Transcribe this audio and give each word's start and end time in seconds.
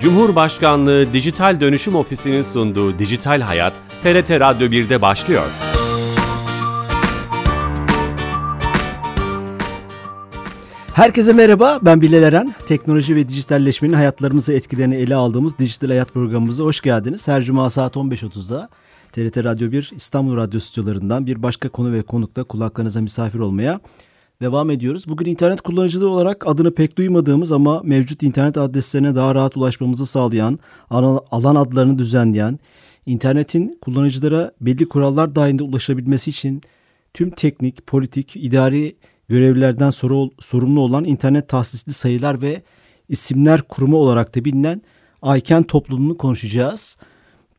Cumhurbaşkanlığı 0.00 1.12
Dijital 1.12 1.60
Dönüşüm 1.60 1.94
Ofisi'nin 1.94 2.42
sunduğu 2.42 2.98
Dijital 2.98 3.40
Hayat, 3.40 3.72
TRT 4.02 4.30
Radyo 4.30 4.68
1'de 4.68 5.02
başlıyor. 5.02 5.48
Herkese 10.94 11.32
merhaba, 11.32 11.78
ben 11.82 12.00
Bilal 12.00 12.22
Eren. 12.22 12.54
Teknoloji 12.66 13.16
ve 13.16 13.28
dijitalleşmenin 13.28 13.92
hayatlarımızı 13.92 14.52
etkilerini 14.52 14.94
ele 14.96 15.14
aldığımız 15.14 15.58
Dijital 15.58 15.88
Hayat 15.88 16.12
programımıza 16.14 16.64
hoş 16.64 16.80
geldiniz. 16.80 17.28
Her 17.28 17.42
cuma 17.42 17.70
saat 17.70 17.96
15.30'da 17.96 18.68
TRT 19.12 19.44
Radyo 19.44 19.72
1 19.72 19.90
İstanbul 19.96 20.36
Radyo 20.36 20.60
stüdyolarından 20.60 21.26
bir 21.26 21.42
başka 21.42 21.68
konu 21.68 21.92
ve 21.92 22.02
konukla 22.02 22.44
kulaklarınıza 22.44 23.00
misafir 23.00 23.38
olmaya 23.38 23.80
devam 24.40 24.70
ediyoruz. 24.70 25.08
Bugün 25.08 25.26
internet 25.26 25.60
kullanıcılığı 25.60 26.08
olarak 26.08 26.46
adını 26.46 26.74
pek 26.74 26.98
duymadığımız 26.98 27.52
ama 27.52 27.80
mevcut 27.84 28.22
internet 28.22 28.56
adreslerine 28.56 29.14
daha 29.14 29.34
rahat 29.34 29.56
ulaşmamızı 29.56 30.06
sağlayan, 30.06 30.58
alan 30.90 31.54
adlarını 31.54 31.98
düzenleyen, 31.98 32.58
internetin 33.06 33.78
kullanıcılara 33.80 34.52
belli 34.60 34.88
kurallar 34.88 35.34
dahilinde 35.34 35.62
ulaşabilmesi 35.62 36.30
için 36.30 36.62
tüm 37.14 37.30
teknik, 37.30 37.86
politik, 37.86 38.36
idari 38.36 38.96
görevlilerden 39.28 39.90
sorumlu 40.40 40.80
olan 40.80 41.04
internet 41.04 41.48
tahsisli 41.48 41.92
sayılar 41.92 42.42
ve 42.42 42.62
isimler 43.08 43.62
kurumu 43.62 43.96
olarak 43.96 44.36
da 44.36 44.44
bilinen 44.44 44.82
Ayken 45.22 45.62
topluluğunu 45.62 46.16
konuşacağız. 46.16 46.98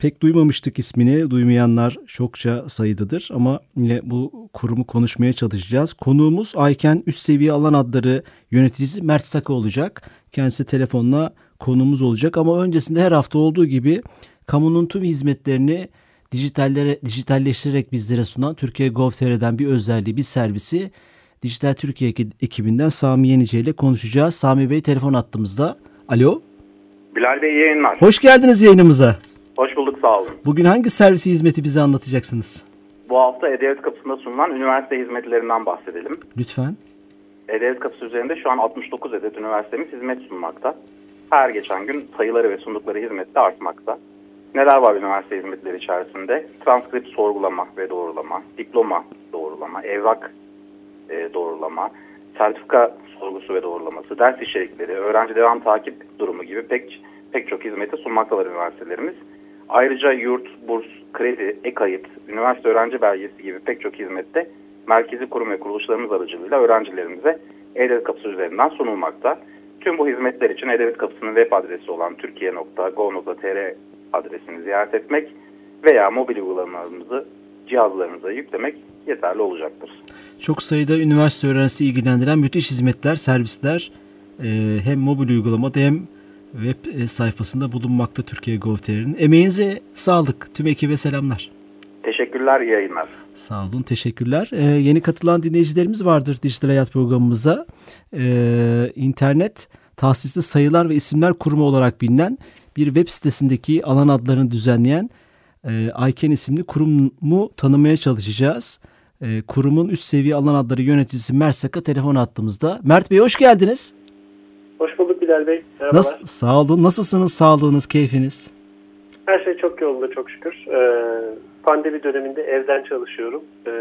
Pek 0.01 0.21
duymamıştık 0.21 0.79
ismini. 0.79 1.31
Duymayanlar 1.31 1.97
çokça 2.07 2.69
sayıdadır 2.69 3.29
ama 3.33 3.59
yine 3.77 3.99
bu 4.03 4.49
kurumu 4.53 4.83
konuşmaya 4.83 5.33
çalışacağız. 5.33 5.93
Konuğumuz 5.93 6.53
Ayken 6.55 7.01
Üst 7.05 7.19
Seviye 7.19 7.51
Alan 7.51 7.73
Adları 7.73 8.23
yöneticisi 8.51 9.01
Mert 9.01 9.25
Saka 9.25 9.53
olacak. 9.53 10.01
Kendisi 10.31 10.65
telefonla 10.65 11.33
konuğumuz 11.59 12.01
olacak 12.01 12.37
ama 12.37 12.63
öncesinde 12.63 13.01
her 13.01 13.11
hafta 13.11 13.39
olduğu 13.39 13.65
gibi 13.65 14.01
kamunun 14.45 14.85
tüm 14.85 15.03
hizmetlerini 15.03 15.87
dijitallere, 16.31 17.01
dijitalleştirerek 17.05 17.91
bizlere 17.91 18.23
sunan 18.23 18.55
Türkiye 18.55 18.89
Gov.tr'den 18.89 19.59
bir 19.59 19.67
özelliği, 19.67 20.17
bir 20.17 20.23
servisi 20.23 20.91
Dijital 21.41 21.73
Türkiye 21.73 22.13
ekibinden 22.41 22.89
Sami 22.89 23.27
Yenice 23.27 23.59
ile 23.59 23.73
konuşacağız. 23.73 24.35
Sami 24.35 24.69
Bey 24.69 24.81
telefon 24.81 25.13
attığımızda. 25.13 25.77
Alo. 26.07 26.41
Bilal 27.15 27.41
Bey 27.41 27.53
yayınlar. 27.53 28.01
Hoş 28.01 28.19
geldiniz 28.19 28.61
yayınımıza. 28.61 29.19
Hoş 29.57 29.77
bulduk 29.77 29.90
sağ 30.01 30.19
olun. 30.19 30.31
Bugün 30.45 30.65
hangi 30.65 30.89
servisi 30.89 31.31
hizmeti 31.31 31.63
bize 31.63 31.81
anlatacaksınız? 31.81 32.65
Bu 33.09 33.19
hafta 33.19 33.49
E-Devlet 33.49 33.81
Kapısı'nda 33.81 34.17
sunulan 34.17 34.51
üniversite 34.51 34.99
hizmetlerinden 34.99 35.65
bahsedelim. 35.65 36.11
Lütfen. 36.37 36.75
E-Devlet 37.49 37.79
Kapısı 37.79 38.05
üzerinde 38.05 38.35
şu 38.35 38.51
an 38.51 38.57
69 38.57 39.13
adet 39.13 39.37
üniversitemiz 39.37 39.87
hizmet 39.91 40.21
sunmakta. 40.21 40.75
Her 41.29 41.49
geçen 41.49 41.85
gün 41.85 42.07
sayıları 42.17 42.49
ve 42.49 42.57
sundukları 42.57 42.99
hizmet 42.99 43.35
de 43.35 43.39
artmakta. 43.39 43.97
Neler 44.55 44.77
var 44.77 44.95
üniversite 44.95 45.37
hizmetleri 45.37 45.77
içerisinde? 45.77 46.47
Transkript 46.65 47.09
sorgulama 47.09 47.67
ve 47.77 47.89
doğrulama, 47.89 48.41
diploma 48.57 49.03
doğrulama, 49.33 49.81
evrak 49.81 50.33
e, 51.09 51.29
doğrulama, 51.33 51.89
sertifika 52.37 52.97
sorgusu 53.19 53.53
ve 53.53 53.63
doğrulaması, 53.63 54.19
ders 54.19 54.41
içerikleri, 54.41 54.91
öğrenci 54.91 55.35
devam 55.35 55.59
takip 55.59 56.19
durumu 56.19 56.43
gibi 56.43 56.61
pek 56.61 57.01
pek 57.31 57.47
çok 57.47 57.65
hizmeti 57.65 57.97
sunmaktalar 57.97 58.45
üniversitelerimiz. 58.45 59.15
Ayrıca 59.71 60.11
yurt, 60.11 60.47
burs, 60.67 60.85
kredi, 61.13 61.57
e-kayıt, 61.63 62.05
üniversite 62.27 62.69
öğrenci 62.69 63.01
belgesi 63.01 63.43
gibi 63.43 63.59
pek 63.59 63.81
çok 63.81 63.95
hizmette 63.95 64.49
merkezi 64.87 65.25
kurum 65.25 65.51
ve 65.51 65.59
kuruluşlarımız 65.59 66.11
aracılığıyla 66.11 66.59
öğrencilerimize 66.59 67.39
E-Devlet 67.75 68.03
Kapısı 68.03 68.27
üzerinden 68.27 68.69
sunulmakta. 68.69 69.39
Tüm 69.81 69.97
bu 69.97 70.07
hizmetler 70.07 70.49
için 70.49 70.67
E-Devlet 70.67 70.97
Kapısı'nın 70.97 71.35
web 71.35 71.51
adresi 71.51 71.91
olan 71.91 72.15
türkiye.gov.tr 72.15 73.73
adresini 74.13 74.61
ziyaret 74.63 74.93
etmek 74.93 75.27
veya 75.83 76.11
mobil 76.11 76.35
uygulamalarımızı 76.35 77.25
cihazlarınıza 77.67 78.31
yüklemek 78.31 78.75
yeterli 79.07 79.41
olacaktır. 79.41 79.89
Çok 80.39 80.63
sayıda 80.63 80.97
üniversite 80.97 81.47
öğrencisi 81.47 81.85
ilgilendiren 81.85 82.39
müthiş 82.39 82.71
hizmetler, 82.71 83.15
servisler 83.15 83.91
e, 84.39 84.47
hem 84.83 84.99
mobil 84.99 85.29
uygulamada 85.29 85.79
hem 85.79 85.99
web 86.51 87.01
e, 87.01 87.07
sayfasında 87.07 87.71
bulunmakta 87.71 88.21
Türkiye 88.21 88.57
Gov.tr'nin. 88.57 89.15
Emeğinize 89.19 89.79
sağlık. 89.93 90.55
Tüm 90.55 90.67
ekibe 90.67 90.97
selamlar. 90.97 91.51
Teşekkürler, 92.03 92.61
iyi 92.61 92.71
yayınlar. 92.71 93.05
Sağ 93.35 93.65
olun, 93.65 93.81
teşekkürler. 93.81 94.49
Ee, 94.53 94.63
yeni 94.63 95.01
katılan 95.01 95.43
dinleyicilerimiz 95.43 96.05
vardır 96.05 96.37
Dijital 96.43 96.67
Hayat 96.67 96.91
programımıza. 96.91 97.65
Ee, 98.13 98.91
internet 98.95 99.67
tahsisli 99.97 100.41
sayılar 100.41 100.89
ve 100.89 100.95
isimler 100.95 101.33
kurumu 101.33 101.63
olarak 101.63 102.01
bilinen 102.01 102.37
bir 102.77 102.85
web 102.85 103.07
sitesindeki 103.07 103.85
alan 103.85 104.07
adlarını 104.07 104.51
düzenleyen 104.51 105.09
e, 105.67 105.91
Ayken 105.93 106.31
isimli 106.31 106.63
kurumu 106.63 107.51
tanımaya 107.57 107.97
çalışacağız. 107.97 108.79
E, 109.21 109.41
kurumun 109.41 109.89
üst 109.89 110.03
seviye 110.03 110.35
alan 110.35 110.55
adları 110.55 110.81
yöneticisi 110.81 111.33
Mert 111.35 111.55
Saka 111.55 111.81
telefon 111.81 112.15
attığımızda. 112.15 112.79
Mert 112.83 113.11
Bey 113.11 113.19
hoş 113.19 113.35
geldiniz. 113.35 113.93
Hoş 114.79 114.99
bulduk 114.99 115.10
Bilal 115.31 115.47
Bey. 115.47 115.61
Merhabalar. 115.79 115.97
Nasıl, 115.97 116.25
sağ 116.25 116.61
olun. 116.61 116.83
Nasılsınız? 116.83 117.33
Sağlığınız, 117.33 117.85
keyfiniz? 117.85 118.49
Her 119.25 119.43
şey 119.43 119.57
çok 119.57 119.81
yolunda 119.81 120.11
çok 120.11 120.29
şükür. 120.29 120.53
Ee, 120.67 120.89
pandemi 121.63 122.03
döneminde 122.03 122.41
evden 122.41 122.83
çalışıyorum. 122.83 123.41
Ee, 123.67 123.71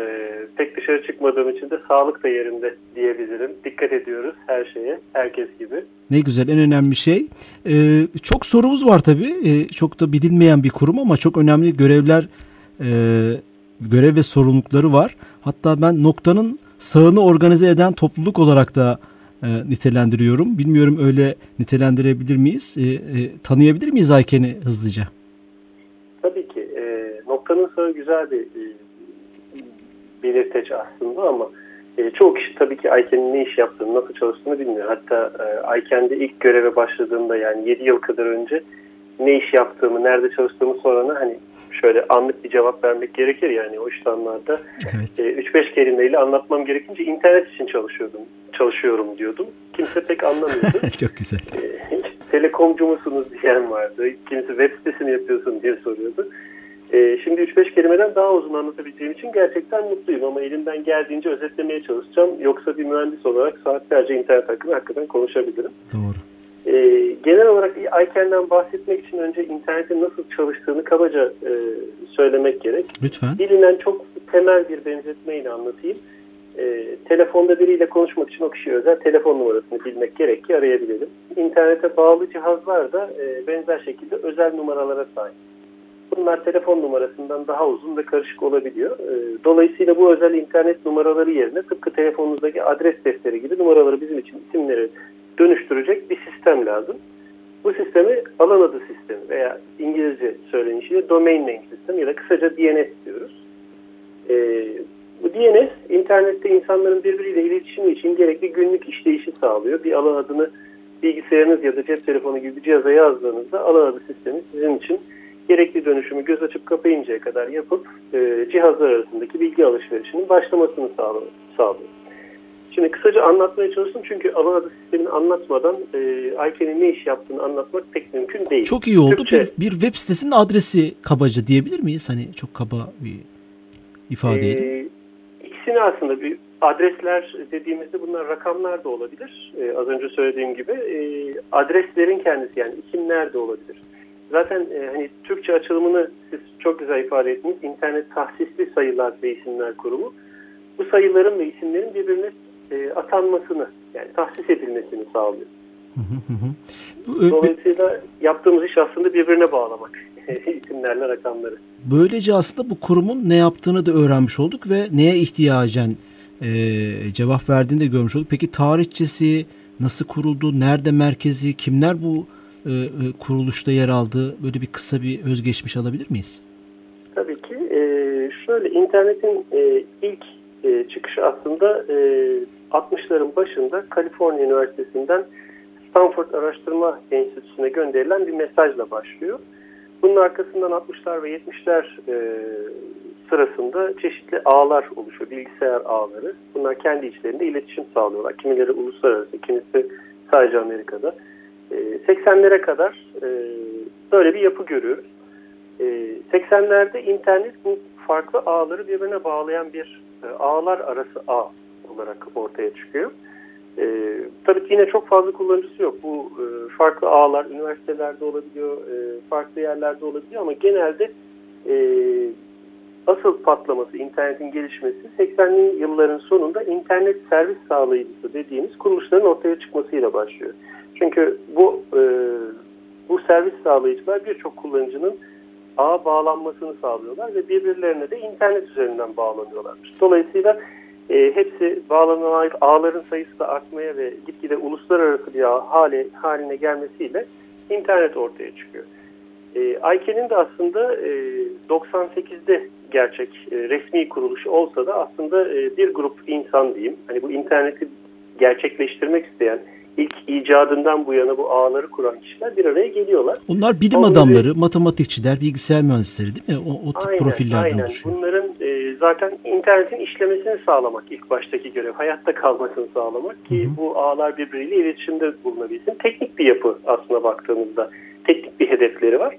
pek 0.57 0.77
dışarı 0.77 1.07
çıkmadığım 1.07 1.51
için 1.51 1.71
de 1.71 1.79
sağlık 1.89 2.25
da 2.25 2.29
yerinde 2.29 2.75
diyebilirim. 2.97 3.51
Dikkat 3.65 3.93
ediyoruz 3.93 4.35
her 4.47 4.65
şeye, 4.65 5.01
herkes 5.13 5.49
gibi. 5.59 5.85
Ne 6.11 6.21
güzel, 6.21 6.49
en 6.49 6.59
önemli 6.59 6.97
şey. 6.97 7.27
Ee, 7.67 8.07
çok 8.23 8.47
sorumuz 8.47 8.87
var 8.87 9.01
tabii. 9.01 9.35
Ee, 9.45 9.69
çok 9.69 10.01
da 10.01 10.13
bilinmeyen 10.13 10.63
bir 10.63 10.71
kurum 10.71 10.99
ama 10.99 11.17
çok 11.17 11.37
önemli 11.39 11.77
görevler, 11.77 12.29
e, 12.81 12.89
görev 13.81 14.17
ve 14.17 14.23
sorumlulukları 14.23 14.93
var. 14.93 15.17
Hatta 15.41 15.83
ben 15.83 16.03
noktanın 16.03 16.59
sağını 16.79 17.25
organize 17.25 17.69
eden 17.69 17.93
topluluk 17.93 18.39
olarak 18.39 18.75
da 18.75 18.99
e, 19.43 19.49
nitelendiriyorum. 19.71 20.59
Bilmiyorum 20.59 20.99
öyle 21.03 21.35
nitelendirebilir 21.59 22.37
miyiz? 22.37 22.77
E, 22.79 22.83
e, 22.83 23.39
tanıyabilir 23.43 23.93
miyiz 23.93 24.11
Ayken'i 24.11 24.57
hızlıca? 24.65 25.03
Tabii 26.23 26.49
ki. 26.49 26.61
E, 26.61 27.15
noktanın 27.27 27.71
sağı 27.77 27.95
güzel 27.95 28.31
bir 28.31 28.41
e, 28.41 28.63
belirteç 30.23 30.69
aslında 30.73 31.23
ama 31.23 31.51
e, 31.99 32.11
çoğu 32.11 32.35
kişi 32.35 32.55
tabii 32.55 32.77
ki 32.77 32.91
Ayken'in 32.91 33.35
ne 33.35 33.43
iş 33.43 33.59
yaptığını, 33.59 33.95
nasıl 33.95 34.15
çalıştığını 34.15 34.59
bilmiyor. 34.59 34.89
Hatta 34.89 35.33
e, 35.45 35.61
Ayken'de 35.61 36.17
ilk 36.17 36.41
göreve 36.41 36.77
başladığımda 36.77 37.37
yani 37.37 37.69
7 37.69 37.85
yıl 37.85 37.99
kadar 37.99 38.27
önce 38.27 38.63
ne 39.21 39.39
iş 39.39 39.55
yaptığımı, 39.55 40.05
nerede 40.05 40.31
çalıştığımı 40.31 40.75
sorana 40.75 41.21
hani 41.21 41.39
şöyle 41.81 42.05
anlık 42.09 42.45
bir 42.45 42.51
cevap 42.51 42.85
vermek 42.85 43.15
gerekir 43.15 43.51
yani 43.51 43.81
o 43.81 43.89
işlemlerde. 43.89 44.57
Evet. 44.95 45.21
E, 45.21 45.23
3-5 45.23 45.75
kelimeyle 45.75 46.19
anlatmam 46.19 46.65
gerekince 46.65 47.05
internet 47.05 47.55
için 47.55 47.67
çalışıyordum, 47.67 48.21
çalışıyorum 48.53 49.19
diyordum. 49.19 49.47
Kimse 49.77 50.05
pek 50.05 50.25
anlamıyordu. 50.25 50.91
Çok 51.01 51.17
güzel. 51.17 51.39
E, 51.39 52.01
telekomcu 52.31 52.87
musunuz 52.87 53.27
diyen 53.43 53.71
vardı. 53.71 54.05
Kimisi 54.29 54.49
web 54.49 54.71
sitesini 54.79 55.11
yapıyorsun 55.11 55.63
diye 55.63 55.77
soruyordu. 55.77 56.29
E, 56.93 57.19
şimdi 57.25 57.41
3-5 57.41 57.75
kelimeden 57.75 58.15
daha 58.15 58.33
uzun 58.33 58.55
anlatabileceğim 58.55 59.13
için 59.13 59.33
gerçekten 59.33 59.85
mutluyum 59.85 60.25
ama 60.25 60.41
elimden 60.41 60.85
geldiğince 60.85 61.29
özetlemeye 61.29 61.81
çalışacağım. 61.81 62.31
Yoksa 62.41 62.79
bir 62.79 62.85
mühendis 62.85 63.27
olarak 63.27 63.59
saatlerce 63.65 64.15
internet 64.15 64.49
hakkında 64.49 64.75
hakikaten 64.75 65.07
konuşabilirim. 65.07 65.71
Doğru. 65.93 66.30
E, 66.67 66.73
genel 67.25 67.47
olarak 67.47 67.77
iCan'den 67.79 68.51
bahsetmek 68.51 69.07
için 69.07 69.19
önce 69.19 69.45
internetin 69.45 70.01
nasıl 70.01 70.23
çalıştığını 70.37 70.85
kabaca 70.85 71.25
e, 71.25 71.51
söylemek 72.11 72.61
gerek. 72.61 72.87
Lütfen. 73.03 73.39
Bilinen 73.39 73.77
çok 73.77 74.07
temel 74.33 74.69
bir 74.69 74.85
benzetmeyle 74.85 75.51
anlatayım. 75.51 75.99
E, 76.59 76.97
telefonda 77.05 77.59
biriyle 77.59 77.87
konuşmak 77.87 78.31
için 78.31 78.45
o 78.45 78.51
kişiye 78.51 78.77
özel 78.77 78.97
telefon 78.97 79.39
numarasını 79.39 79.85
bilmek 79.85 80.17
gerek 80.17 80.45
ki 80.45 80.57
arayabilelim. 80.57 81.09
İnternete 81.37 81.97
bağlı 81.97 82.31
cihazlar 82.31 82.93
da 82.93 83.11
e, 83.21 83.47
benzer 83.47 83.79
şekilde 83.85 84.17
özel 84.17 84.55
numaralara 84.55 85.07
sahip. 85.15 85.35
Bunlar 86.17 86.45
telefon 86.45 86.83
numarasından 86.83 87.47
daha 87.47 87.69
uzun 87.69 87.97
ve 87.97 88.03
karışık 88.03 88.43
olabiliyor. 88.43 88.99
E, 88.99 89.45
dolayısıyla 89.45 89.97
bu 89.97 90.13
özel 90.13 90.35
internet 90.35 90.87
numaraları 90.87 91.31
yerine 91.31 91.63
tıpkı 91.63 91.91
telefonunuzdaki 91.91 92.63
adres 92.63 93.05
defteri 93.05 93.41
gibi 93.41 93.59
numaraları 93.59 94.01
bizim 94.01 94.19
için 94.19 94.43
isimleri 94.49 94.89
dönüştürecek 95.39 96.11
bir 96.11 96.19
sistem 96.31 96.67
lazım. 96.67 96.97
Bu 97.65 97.73
sistemi 97.73 98.23
alan 98.39 98.61
adı 98.61 98.81
sistemi 98.81 99.29
veya 99.29 99.61
İngilizce 99.79 100.35
söylenişiyle 100.51 101.09
domain 101.09 101.43
name 101.43 101.63
sistem 101.71 101.99
ya 101.99 102.07
da 102.07 102.15
kısaca 102.15 102.51
DNS 102.51 102.89
diyoruz. 103.07 103.45
Ee, 104.31 104.69
bu 105.23 105.35
DNS 105.35 105.71
internette 105.89 106.49
insanların 106.49 107.05
birbiriyle 107.05 107.43
iletişimi 107.43 107.93
için 107.93 108.17
gerekli 108.17 108.53
günlük 108.53 108.89
işleyişi 108.89 109.33
sağlıyor. 109.33 109.85
Bir 109.85 109.93
alan 109.93 110.15
adını 110.15 110.51
bilgisayarınız 111.03 111.65
ya 111.65 111.77
da 111.77 111.85
cep 111.85 112.07
telefonu 112.07 112.39
gibi 112.39 112.57
bir 112.57 112.63
cihaza 112.63 112.93
yazdığınızda 112.93 113.61
alan 113.61 113.87
adı 113.87 114.01
sistemi 114.07 114.41
sizin 114.53 114.77
için 114.77 115.01
gerekli 115.49 115.85
dönüşümü 115.85 116.25
göz 116.25 116.43
açıp 116.43 116.67
kapayıncaya 116.67 117.19
kadar 117.19 117.49
yapıp 117.49 117.87
e, 118.15 118.47
cihazlar 118.53 118.91
arasındaki 118.91 119.41
bilgi 119.41 119.65
alışverişinin 119.65 120.29
başlamasını 120.29 120.89
sağlıyor. 120.97 121.33
Şimdi 122.75 122.91
kısaca 122.91 123.23
anlatmaya 123.23 123.75
çalıştım 123.75 124.03
çünkü 124.09 124.33
alan 124.33 124.61
adı 124.61 124.71
sistemini 124.83 125.09
anlatmadan 125.09 125.77
e, 125.95 125.99
ICANN'in 126.27 126.81
ne 126.81 126.91
iş 126.91 127.07
yaptığını 127.07 127.43
anlatmak 127.43 127.85
pek 127.93 128.15
mümkün 128.15 128.51
değil. 128.51 128.65
Çok 128.65 128.87
iyi 128.87 128.99
oldu. 128.99 129.17
Türkçe, 129.17 129.39
bir, 129.41 129.67
bir 129.67 129.71
web 129.71 129.95
sitesinin 129.95 130.31
adresi 130.31 130.95
kabaca 131.03 131.47
diyebilir 131.47 131.81
miyiz? 131.83 132.11
Hani 132.11 132.35
çok 132.35 132.55
kaba 132.55 132.77
bir 133.01 133.17
ifadeyle. 134.11 134.79
e, 134.79 134.89
ikisini 135.45 135.81
aslında 135.81 136.21
bir 136.21 136.37
adresler 136.61 137.35
dediğimizde 137.53 138.01
bunlar 138.01 138.29
rakamlar 138.29 138.85
da 138.85 138.89
olabilir. 138.89 139.53
E, 139.61 139.73
az 139.77 139.89
önce 139.89 140.09
söylediğim 140.09 140.55
gibi 140.55 140.73
e, 140.73 140.99
adreslerin 141.53 142.19
kendisi 142.19 142.61
yani 142.61 142.75
isimler 142.87 143.33
de 143.33 143.39
olabilir. 143.39 143.77
Zaten 144.31 144.61
e, 144.61 144.87
hani 144.87 145.09
Türkçe 145.25 145.53
açılımını 145.53 146.11
siz 146.31 146.41
çok 146.59 146.79
güzel 146.79 147.05
ifade 147.05 147.33
ettiniz. 147.33 147.57
İnternet 147.63 148.15
tahsisli 148.15 148.71
sayılar 148.75 149.13
ve 149.23 149.37
isimler 149.37 149.77
kurumu. 149.77 150.15
Bu 150.79 150.85
sayıların 150.85 151.39
ve 151.39 151.47
isimlerin 151.47 151.95
birbirine 151.95 152.31
e, 152.71 152.93
atanmasını 152.93 153.67
yani 153.95 154.09
tahsis 154.17 154.51
edilmesini 154.51 155.05
sağlıyor. 155.13 155.47
Hı 155.95 156.01
hı 156.01 156.33
hı. 156.33 156.51
Bu, 157.07 157.27
e, 157.27 157.31
Dolayısıyla 157.31 158.01
yaptığımız 158.21 158.65
iş 158.65 158.79
aslında 158.79 159.15
birbirine 159.15 159.53
bağlamak 159.53 159.91
isimlerle 160.29 161.09
rakamları. 161.09 161.57
Böylece 161.91 162.35
aslında 162.35 162.71
bu 162.71 162.81
kurumun 162.81 163.29
ne 163.29 163.35
yaptığını 163.35 163.87
da 163.87 163.93
öğrenmiş 163.93 164.41
olduk 164.41 164.71
ve 164.71 164.87
neye 164.93 165.17
ihtiyacen 165.17 165.97
e, 166.43 166.49
cevap 167.13 167.51
verdiğini 167.51 167.81
de 167.81 167.87
görmüş 167.87 168.17
olduk. 168.17 168.27
Peki 168.31 168.51
tarihçesi 168.51 169.47
nasıl 169.81 170.07
kuruldu, 170.07 170.61
nerede 170.61 170.93
merkezi, 170.93 171.55
kimler 171.55 172.03
bu 172.03 172.27
e, 172.67 172.71
e, 172.71 172.89
kuruluşta 173.19 173.73
yer 173.73 173.89
aldı? 173.89 174.37
Böyle 174.43 174.61
bir 174.61 174.67
kısa 174.67 175.03
bir 175.03 175.25
özgeçmiş 175.33 175.77
alabilir 175.77 176.07
miyiz? 176.11 176.41
Tabii 177.15 177.35
ki. 177.35 177.55
E, 177.55 177.81
şöyle 178.47 178.71
internetin 178.71 179.45
e, 179.53 179.85
ilk 180.03 180.25
e, 180.65 180.89
çıkışı 180.89 181.25
aslında 181.25 181.85
e, 181.89 181.97
60'ların 182.71 183.37
başında 183.37 183.85
Kaliforniya 183.91 184.47
Üniversitesi'nden 184.47 185.25
Stanford 185.91 186.33
Araştırma 186.33 187.01
Enstitüsü'ne 187.11 187.69
gönderilen 187.69 188.27
bir 188.27 188.33
mesajla 188.33 188.91
başlıyor. 188.91 189.39
Bunun 190.03 190.17
arkasından 190.17 190.73
60'lar 190.73 191.23
ve 191.23 191.37
70'ler 191.37 191.85
e, 192.09 192.41
sırasında 193.31 193.99
çeşitli 193.99 194.41
ağlar 194.45 194.85
oluşuyor, 194.97 195.31
bilgisayar 195.31 195.81
ağları. 195.85 196.35
Bunlar 196.55 196.79
kendi 196.79 197.07
içlerinde 197.07 197.47
iletişim 197.47 197.85
sağlıyorlar. 197.95 198.37
Kimileri 198.37 198.73
uluslararası, 198.73 199.39
kimisi 199.39 199.87
sadece 200.33 200.59
Amerika'da. 200.59 201.15
E, 201.71 201.77
80'lere 202.09 202.61
kadar 202.61 203.07
e, 203.23 203.29
böyle 204.13 204.35
bir 204.35 204.41
yapı 204.41 204.65
görüyoruz. 204.65 205.05
E, 205.81 205.85
80'lerde 206.33 207.03
internet 207.03 207.55
bu 207.65 207.79
farklı 208.07 208.39
ağları 208.39 208.89
birbirine 208.89 209.25
bağlayan 209.25 209.73
bir 209.73 210.03
e, 210.25 210.29
ağlar 210.29 210.79
arası 210.79 211.23
ağ 211.29 211.45
olarak 211.91 212.27
ortaya 212.35 212.75
çıkıyor. 212.75 213.11
E, 213.79 214.17
tabii 214.45 214.63
yine 214.71 214.87
çok 214.87 215.09
fazla 215.09 215.33
kullanıcısı 215.33 215.83
yok. 215.83 215.95
Bu 216.03 216.31
e, 216.39 216.69
farklı 216.69 217.09
ağlar 217.09 217.45
üniversitelerde 217.45 218.25
olabiliyor, 218.25 218.77
e, 218.77 219.21
farklı 219.31 219.61
yerlerde 219.61 220.05
olabiliyor 220.05 220.43
ama 220.43 220.53
genelde 220.53 221.11
e, 221.69 221.75
asıl 223.07 223.43
patlaması, 223.43 223.97
internetin 223.97 224.51
gelişmesi 224.51 225.11
80'li 225.19 225.81
yılların 225.81 226.19
sonunda 226.19 226.63
internet 226.63 227.17
servis 227.31 227.59
sağlayıcısı 227.69 228.33
dediğimiz 228.33 228.79
kuruluşların 228.79 229.27
ortaya 229.27 229.59
çıkmasıyla 229.59 230.13
başlıyor. 230.13 230.53
Çünkü 230.95 231.39
bu 231.57 231.83
e, 231.97 232.01
bu 233.09 233.19
servis 233.19 233.55
sağlayıcılar 233.65 234.27
birçok 234.27 234.57
kullanıcının 234.57 235.15
ağa 235.77 236.05
bağlanmasını 236.05 236.75
sağlıyorlar 236.81 237.35
ve 237.35 237.49
birbirlerine 237.49 238.11
de 238.11 238.21
internet 238.21 238.69
üzerinden 238.69 239.17
bağlanıyorlar. 239.17 239.75
Dolayısıyla 240.01 240.61
e, 241.11 241.33
hepsi 241.35 241.83
bağlanan 241.91 242.51
ağların 242.61 243.05
sayısı 243.11 243.39
da 243.39 243.49
artmaya 243.49 243.97
ve 243.97 244.15
gitgide 244.27 244.57
uluslararası 244.57 245.35
bir 245.35 245.43
ağ 245.43 245.61
hale, 245.71 246.07
haline 246.13 246.57
gelmesiyle 246.57 247.27
internet 247.71 248.17
ortaya 248.17 248.57
çıkıyor. 248.57 248.85
E, 249.55 249.61
ICANN'in 249.71 250.31
de 250.31 250.37
aslında 250.37 250.95
e, 250.97 251.11
98'de 251.69 252.69
gerçek 252.91 253.29
e, 253.53 253.57
resmi 253.57 254.09
kuruluşu 254.09 254.51
olsa 254.51 254.87
da 254.87 254.95
aslında 254.95 255.49
e, 255.49 255.77
bir 255.77 255.95
grup 255.95 256.15
insan 256.27 256.75
diyeyim. 256.75 256.97
Hani 257.07 257.23
bu 257.23 257.31
interneti 257.31 257.89
gerçekleştirmek 258.39 259.27
isteyen 259.27 259.59
ilk 259.97 260.15
icadından 260.29 261.07
bu 261.07 261.15
yana 261.15 261.37
bu 261.39 261.51
ağları 261.51 261.87
kuran 261.91 262.21
kişiler 262.21 262.57
bir 262.57 262.65
araya 262.65 262.87
geliyorlar. 262.87 263.37
Onlar 263.49 263.81
bilim 263.81 263.99
Onları- 263.99 264.13
adamları, 264.13 264.55
matematikçiler, 264.55 265.41
bilgisayar 265.41 265.83
mühendisleri 265.83 266.29
değil 266.37 266.59
mi? 266.59 266.65
O, 266.69 266.89
o 266.89 266.93
tip 266.93 267.09
Aynen, 267.09 267.19
profillerden 267.19 267.63
aynen. 267.71 267.83
oluşuyor. 267.85 268.17
Bunların 268.17 268.40
zaten 269.01 269.39
internetin 269.45 269.97
işlemesini 269.97 270.59
sağlamak 270.67 271.05
ilk 271.11 271.31
baştaki 271.31 271.73
görev. 271.73 271.93
Hayatta 271.93 272.35
kalmasını 272.35 272.87
sağlamak 272.95 273.45
ki 273.47 273.65
Hı 273.65 273.69
hı. 273.69 273.77
bu 273.77 273.99
ağlar 273.99 274.39
birbiriyle 274.39 274.77
iletişimde 274.77 275.33
bulunabilsin. 275.45 275.95
Teknik 275.95 276.39
bir 276.39 276.45
yapı 276.45 276.79
aslında 276.87 277.23
baktığımızda. 277.23 277.91
Teknik 278.25 278.61
bir 278.61 278.71
hedefleri 278.71 279.21
var. 279.21 279.37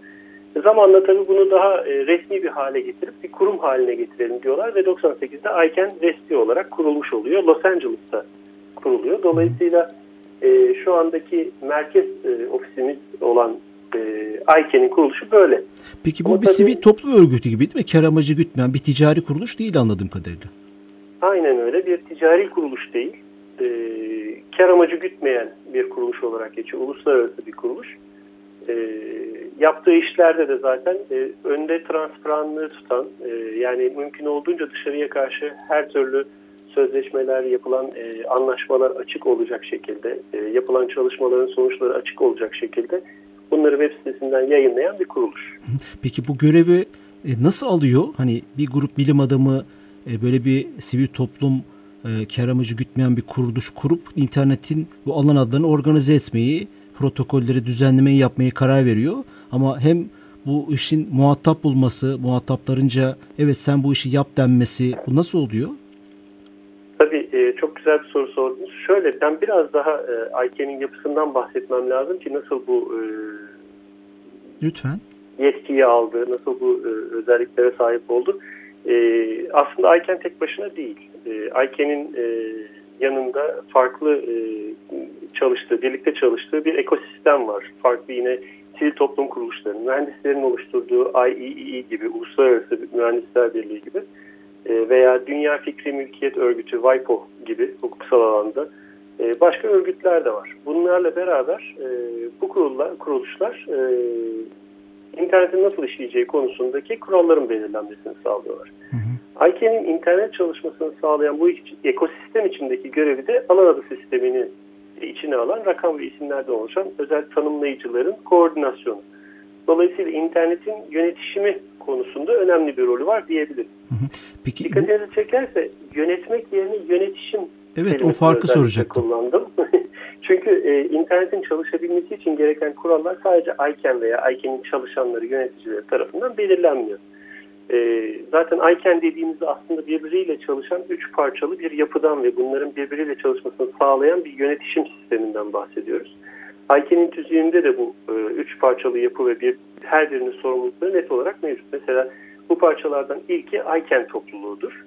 Zamanla 0.63 1.03
tabii 1.03 1.27
bunu 1.27 1.51
daha 1.51 1.77
e, 1.77 2.05
resmi 2.05 2.43
bir 2.43 2.49
hale 2.49 2.79
getirip 2.79 3.23
bir 3.23 3.31
kurum 3.31 3.57
haline 3.57 3.95
getirelim 3.95 4.41
diyorlar 4.43 4.75
ve 4.75 4.79
98'de 4.79 5.67
ICANN 5.67 5.91
resmi 6.01 6.37
olarak 6.37 6.71
kurulmuş 6.71 7.13
oluyor. 7.13 7.43
Los 7.43 7.65
Angeles'ta 7.65 8.25
kuruluyor. 8.75 9.23
Dolayısıyla 9.23 9.91
e, 10.41 10.73
şu 10.73 10.93
andaki 10.93 11.51
merkez 11.61 12.05
e, 12.25 12.47
ofisimiz 12.51 12.97
olan 13.21 13.57
e, 13.95 13.99
ICANN'in 14.61 14.89
kuruluşu 14.89 15.31
böyle. 15.31 15.61
Peki 16.03 16.25
bu 16.25 16.29
Ama 16.29 16.41
bir 16.41 16.45
tabii- 16.45 16.55
sivil 16.55 16.75
toplum 16.75 17.13
örgütü 17.13 17.49
gibi 17.49 17.59
değil 17.59 17.75
mi? 17.75 17.85
Kar 17.91 18.03
amacı 18.03 18.33
gütmeyen 18.33 18.73
bir 18.73 18.79
ticari 18.79 19.21
kuruluş 19.21 19.59
değil 19.59 19.77
anladığım 19.77 20.07
kadarıyla. 20.07 20.47
Aynen 21.21 21.59
öyle 21.59 21.85
bir 21.85 21.97
ticari 21.97 22.49
kuruluş 22.49 22.93
değil. 22.93 23.13
E, 23.61 23.65
kar 24.57 24.69
amacı 24.69 24.95
gütmeyen 24.95 25.51
bir 25.73 25.89
kuruluş 25.89 26.23
olarak 26.23 26.55
geçiyor. 26.55 26.83
Uluslararası 26.83 27.45
bir 27.47 27.51
kuruluş. 27.51 27.97
E, 28.69 28.73
yaptığı 29.59 29.91
işlerde 29.93 30.47
de 30.47 30.57
zaten 30.57 30.97
e, 31.11 31.27
önde 31.43 31.83
transparanlığı 31.83 32.69
tutan 32.69 33.05
e, 33.25 33.29
yani 33.59 33.93
mümkün 33.97 34.25
olduğunca 34.25 34.71
dışarıya 34.71 35.09
karşı 35.09 35.53
her 35.67 35.89
türlü 35.89 36.25
sözleşmeler, 36.75 37.43
yapılan 37.43 37.85
e, 37.95 38.25
anlaşmalar 38.25 38.91
açık 38.91 39.27
olacak 39.27 39.65
şekilde, 39.65 40.19
e, 40.33 40.37
yapılan 40.37 40.87
çalışmaların 40.87 41.47
sonuçları 41.53 41.93
açık 41.93 42.21
olacak 42.21 42.55
şekilde 42.55 43.01
bunları 43.51 43.77
web 43.79 43.97
sitesinden 43.97 44.51
yayınlayan 44.51 44.99
bir 44.99 45.05
kuruluş. 45.05 45.59
Peki 46.01 46.27
bu 46.27 46.37
görevi 46.37 46.85
e, 47.25 47.43
nasıl 47.43 47.67
alıyor? 47.67 48.03
Hani 48.17 48.41
bir 48.57 48.67
grup 48.67 48.97
bilim 48.97 49.19
adamı 49.19 49.65
e, 50.11 50.21
böyle 50.21 50.45
bir 50.45 50.67
sivil 50.79 51.07
toplum 51.07 51.63
e, 52.05 52.09
kar 52.35 52.47
amacı 52.47 52.75
gütmeyen 52.75 53.17
bir 53.17 53.21
kuruluş 53.21 53.69
kurup 53.69 54.01
internetin 54.15 54.87
bu 55.05 55.15
alan 55.15 55.35
adlarını 55.35 55.67
organize 55.67 56.13
etmeyi, 56.13 56.67
protokolleri 56.95 57.65
düzenlemeyi 57.65 58.17
yapmayı 58.17 58.51
karar 58.51 58.85
veriyor. 58.85 59.15
Ama 59.51 59.79
hem 59.79 60.05
bu 60.45 60.67
işin 60.73 61.09
muhatap 61.11 61.63
bulması, 61.63 62.17
muhataplarınca 62.21 63.15
evet 63.39 63.59
sen 63.59 63.83
bu 63.83 63.93
işi 63.93 64.09
yap 64.09 64.27
denmesi 64.37 64.93
bu 65.07 65.15
nasıl 65.15 65.39
oluyor? 65.39 65.69
Tabii 67.51 67.57
e, 67.57 67.61
çok 67.61 67.75
güzel 67.75 67.99
bir 68.03 68.07
soru 68.07 68.27
sordunuz. 68.27 68.71
Şöyle 68.87 69.21
ben 69.21 69.41
biraz 69.41 69.73
daha 69.73 69.91
e, 69.91 70.47
ICANN'in 70.47 70.79
yapısından 70.79 71.33
bahsetmem 71.33 71.89
lazım 71.89 72.19
ki 72.19 72.33
nasıl 72.33 72.67
bu 72.67 72.93
e, 72.95 73.01
Lütfen. 74.63 74.99
yetkiyi 75.39 75.85
aldı, 75.85 76.25
nasıl 76.29 76.59
bu 76.59 76.81
e, 76.85 77.15
özelliklere 77.15 77.71
sahip 77.77 78.01
oldu. 78.11 78.39
E, 78.85 78.95
aslında 79.51 79.97
ICANN 79.97 80.19
tek 80.19 80.41
başına 80.41 80.75
değil. 80.75 81.09
E, 81.25 81.45
ICANN'in 81.45 82.15
e, 82.17 82.53
yanında 82.99 83.61
farklı 83.69 84.15
e, 84.15 84.35
çalıştığı, 85.33 85.81
birlikte 85.81 86.13
çalıştığı 86.13 86.65
bir 86.65 86.75
ekosistem 86.75 87.47
var. 87.47 87.71
Farklı 87.83 88.13
yine 88.13 88.39
sivil 88.79 88.91
toplum 88.91 89.27
kuruluşlarının, 89.27 89.85
mühendislerin 89.85 90.43
oluşturduğu 90.43 91.11
IEEE 91.27 91.81
gibi, 91.81 92.09
Uluslararası 92.09 92.79
Mühendisler 92.93 93.53
Birliği 93.53 93.81
gibi 93.81 94.01
e, 94.65 94.89
veya 94.89 95.27
Dünya 95.27 95.57
Fikri 95.57 95.93
Mülkiyet 95.93 96.37
Örgütü, 96.37 96.81
WIPO 96.81 97.27
gibi 97.45 97.75
hukuksal 97.81 98.21
alanda 98.21 98.69
e, 99.19 99.39
başka 99.39 99.67
örgütler 99.67 100.25
de 100.25 100.33
var. 100.33 100.55
Bunlarla 100.65 101.15
beraber 101.15 101.75
e, 101.79 101.87
bu 102.41 102.49
kurullar, 102.49 102.97
kuruluşlar 102.97 103.65
e, 103.69 103.77
internetin 105.23 105.63
nasıl 105.63 105.83
işleyeceği 105.83 106.27
konusundaki 106.27 106.99
kuralların 106.99 107.49
belirlenmesini 107.49 108.13
sağlıyorlar. 108.23 108.71
ICANN'in 109.49 109.83
internet 109.83 110.33
çalışmasını 110.33 110.91
sağlayan 111.01 111.39
bu 111.39 111.49
ekosistem 111.83 112.45
içindeki 112.45 112.91
görevi 112.91 113.27
de 113.27 113.45
alan 113.49 113.65
adı 113.65 113.81
sistemini 113.89 114.47
içine 115.01 115.35
alan 115.35 115.65
rakam 115.65 115.99
ve 115.99 116.05
isimlerden 116.05 116.51
oluşan 116.51 116.87
özel 116.97 117.23
tanımlayıcıların 117.35 118.15
koordinasyonu. 118.25 119.01
Dolayısıyla 119.67 120.11
internetin 120.11 120.75
yönetişimi 120.91 121.59
konusunda 121.79 122.33
önemli 122.33 122.77
bir 122.77 122.87
rolü 122.87 123.05
var 123.05 123.27
diyebiliriz. 123.27 123.67
Peki 124.45 124.63
bu, 124.63 124.69
Dikkatinizi 124.69 125.15
çekerse 125.15 125.69
yönetmek 125.95 126.53
yerine 126.53 126.77
yönetişim 126.89 127.41
evet 127.77 128.01
o 128.01 128.11
farkı 128.11 128.47
soracaktım. 128.47 129.03
kullandım. 129.03 129.49
Çünkü 130.21 130.49
e, 130.49 130.83
internetin 130.83 131.41
çalışabilmesi 131.41 132.15
için 132.15 132.37
gereken 132.37 132.73
kurallar 132.73 133.17
sadece 133.23 133.51
ICANN 133.51 134.01
veya 134.01 134.31
ICANN'in 134.31 134.61
çalışanları, 134.61 135.25
yöneticileri 135.25 135.87
tarafından 135.87 136.37
belirlenmiyor. 136.37 136.99
E, 137.73 138.07
zaten 138.31 138.57
ICANN 138.57 139.01
dediğimizde 139.01 139.47
aslında 139.47 139.87
birbiriyle 139.87 140.39
çalışan 140.39 140.81
üç 140.89 141.11
parçalı 141.11 141.59
bir 141.59 141.71
yapıdan 141.71 142.23
ve 142.23 142.35
bunların 142.35 142.75
birbiriyle 142.75 143.15
çalışmasını 143.15 143.67
sağlayan 143.79 144.25
bir 144.25 144.33
yönetişim 144.33 144.83
sisteminden 144.85 145.53
bahsediyoruz. 145.53 146.17
ICANN'in 146.65 147.07
tüzüğünde 147.07 147.63
de 147.63 147.77
bu 147.77 147.95
e, 148.09 148.13
üç 148.13 148.59
parçalı 148.59 148.99
yapı 148.99 149.27
ve 149.27 149.39
bir 149.39 149.55
her 149.81 150.11
birinin 150.11 150.31
sorumlulukları 150.31 150.93
net 150.93 151.11
olarak 151.11 151.43
mevcut. 151.43 151.65
Mesela 151.71 152.09
bu 152.51 152.57
parçalardan 152.57 153.19
ilki 153.27 153.57
ICANN 153.57 154.07
topluluğudur. 154.07 154.85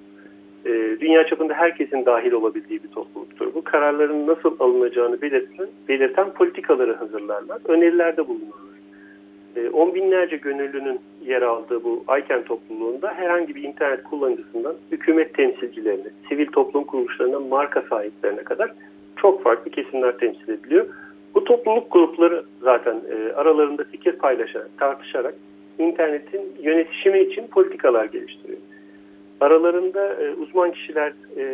E, 0.64 0.70
dünya 1.00 1.26
çapında 1.26 1.54
herkesin 1.54 2.06
dahil 2.06 2.32
olabildiği 2.32 2.82
bir 2.82 2.88
topluluktur. 2.88 3.54
Bu 3.54 3.64
kararların 3.64 4.26
nasıl 4.26 4.56
alınacağını 4.60 5.22
belirten, 5.22 5.66
belirten 5.88 6.30
politikaları 6.30 6.94
hazırlarlar, 6.94 7.58
önerilerde 7.64 8.28
bulunurlar. 8.28 8.74
E, 9.56 9.68
on 9.68 9.94
binlerce 9.94 10.36
gönüllünün 10.36 11.00
yer 11.26 11.42
aldığı 11.42 11.84
bu 11.84 12.04
ICANN 12.18 12.42
topluluğunda 12.42 13.12
herhangi 13.14 13.54
bir 13.54 13.62
internet 13.62 14.04
kullanıcısından 14.04 14.74
hükümet 14.92 15.34
temsilcilerine, 15.34 16.08
sivil 16.28 16.46
toplum 16.46 16.84
kuruluşlarından 16.84 17.42
marka 17.42 17.82
sahiplerine 17.90 18.42
kadar 18.42 18.72
çok 19.16 19.42
farklı 19.42 19.70
kesimler 19.70 20.18
temsil 20.18 20.48
ediliyor. 20.48 20.86
Bu 21.34 21.44
topluluk 21.44 21.92
grupları 21.92 22.44
zaten 22.60 23.00
e, 23.10 23.32
aralarında 23.32 23.84
fikir 23.84 24.12
paylaşarak, 24.12 24.78
tartışarak 24.78 25.34
internetin 25.78 26.40
yönetişimi 26.62 27.20
için 27.20 27.46
politikalar 27.46 28.04
geliştiriyor. 28.04 28.58
Aralarında 29.40 30.14
e, 30.14 30.34
uzman 30.34 30.72
kişiler 30.72 31.12
e, 31.36 31.44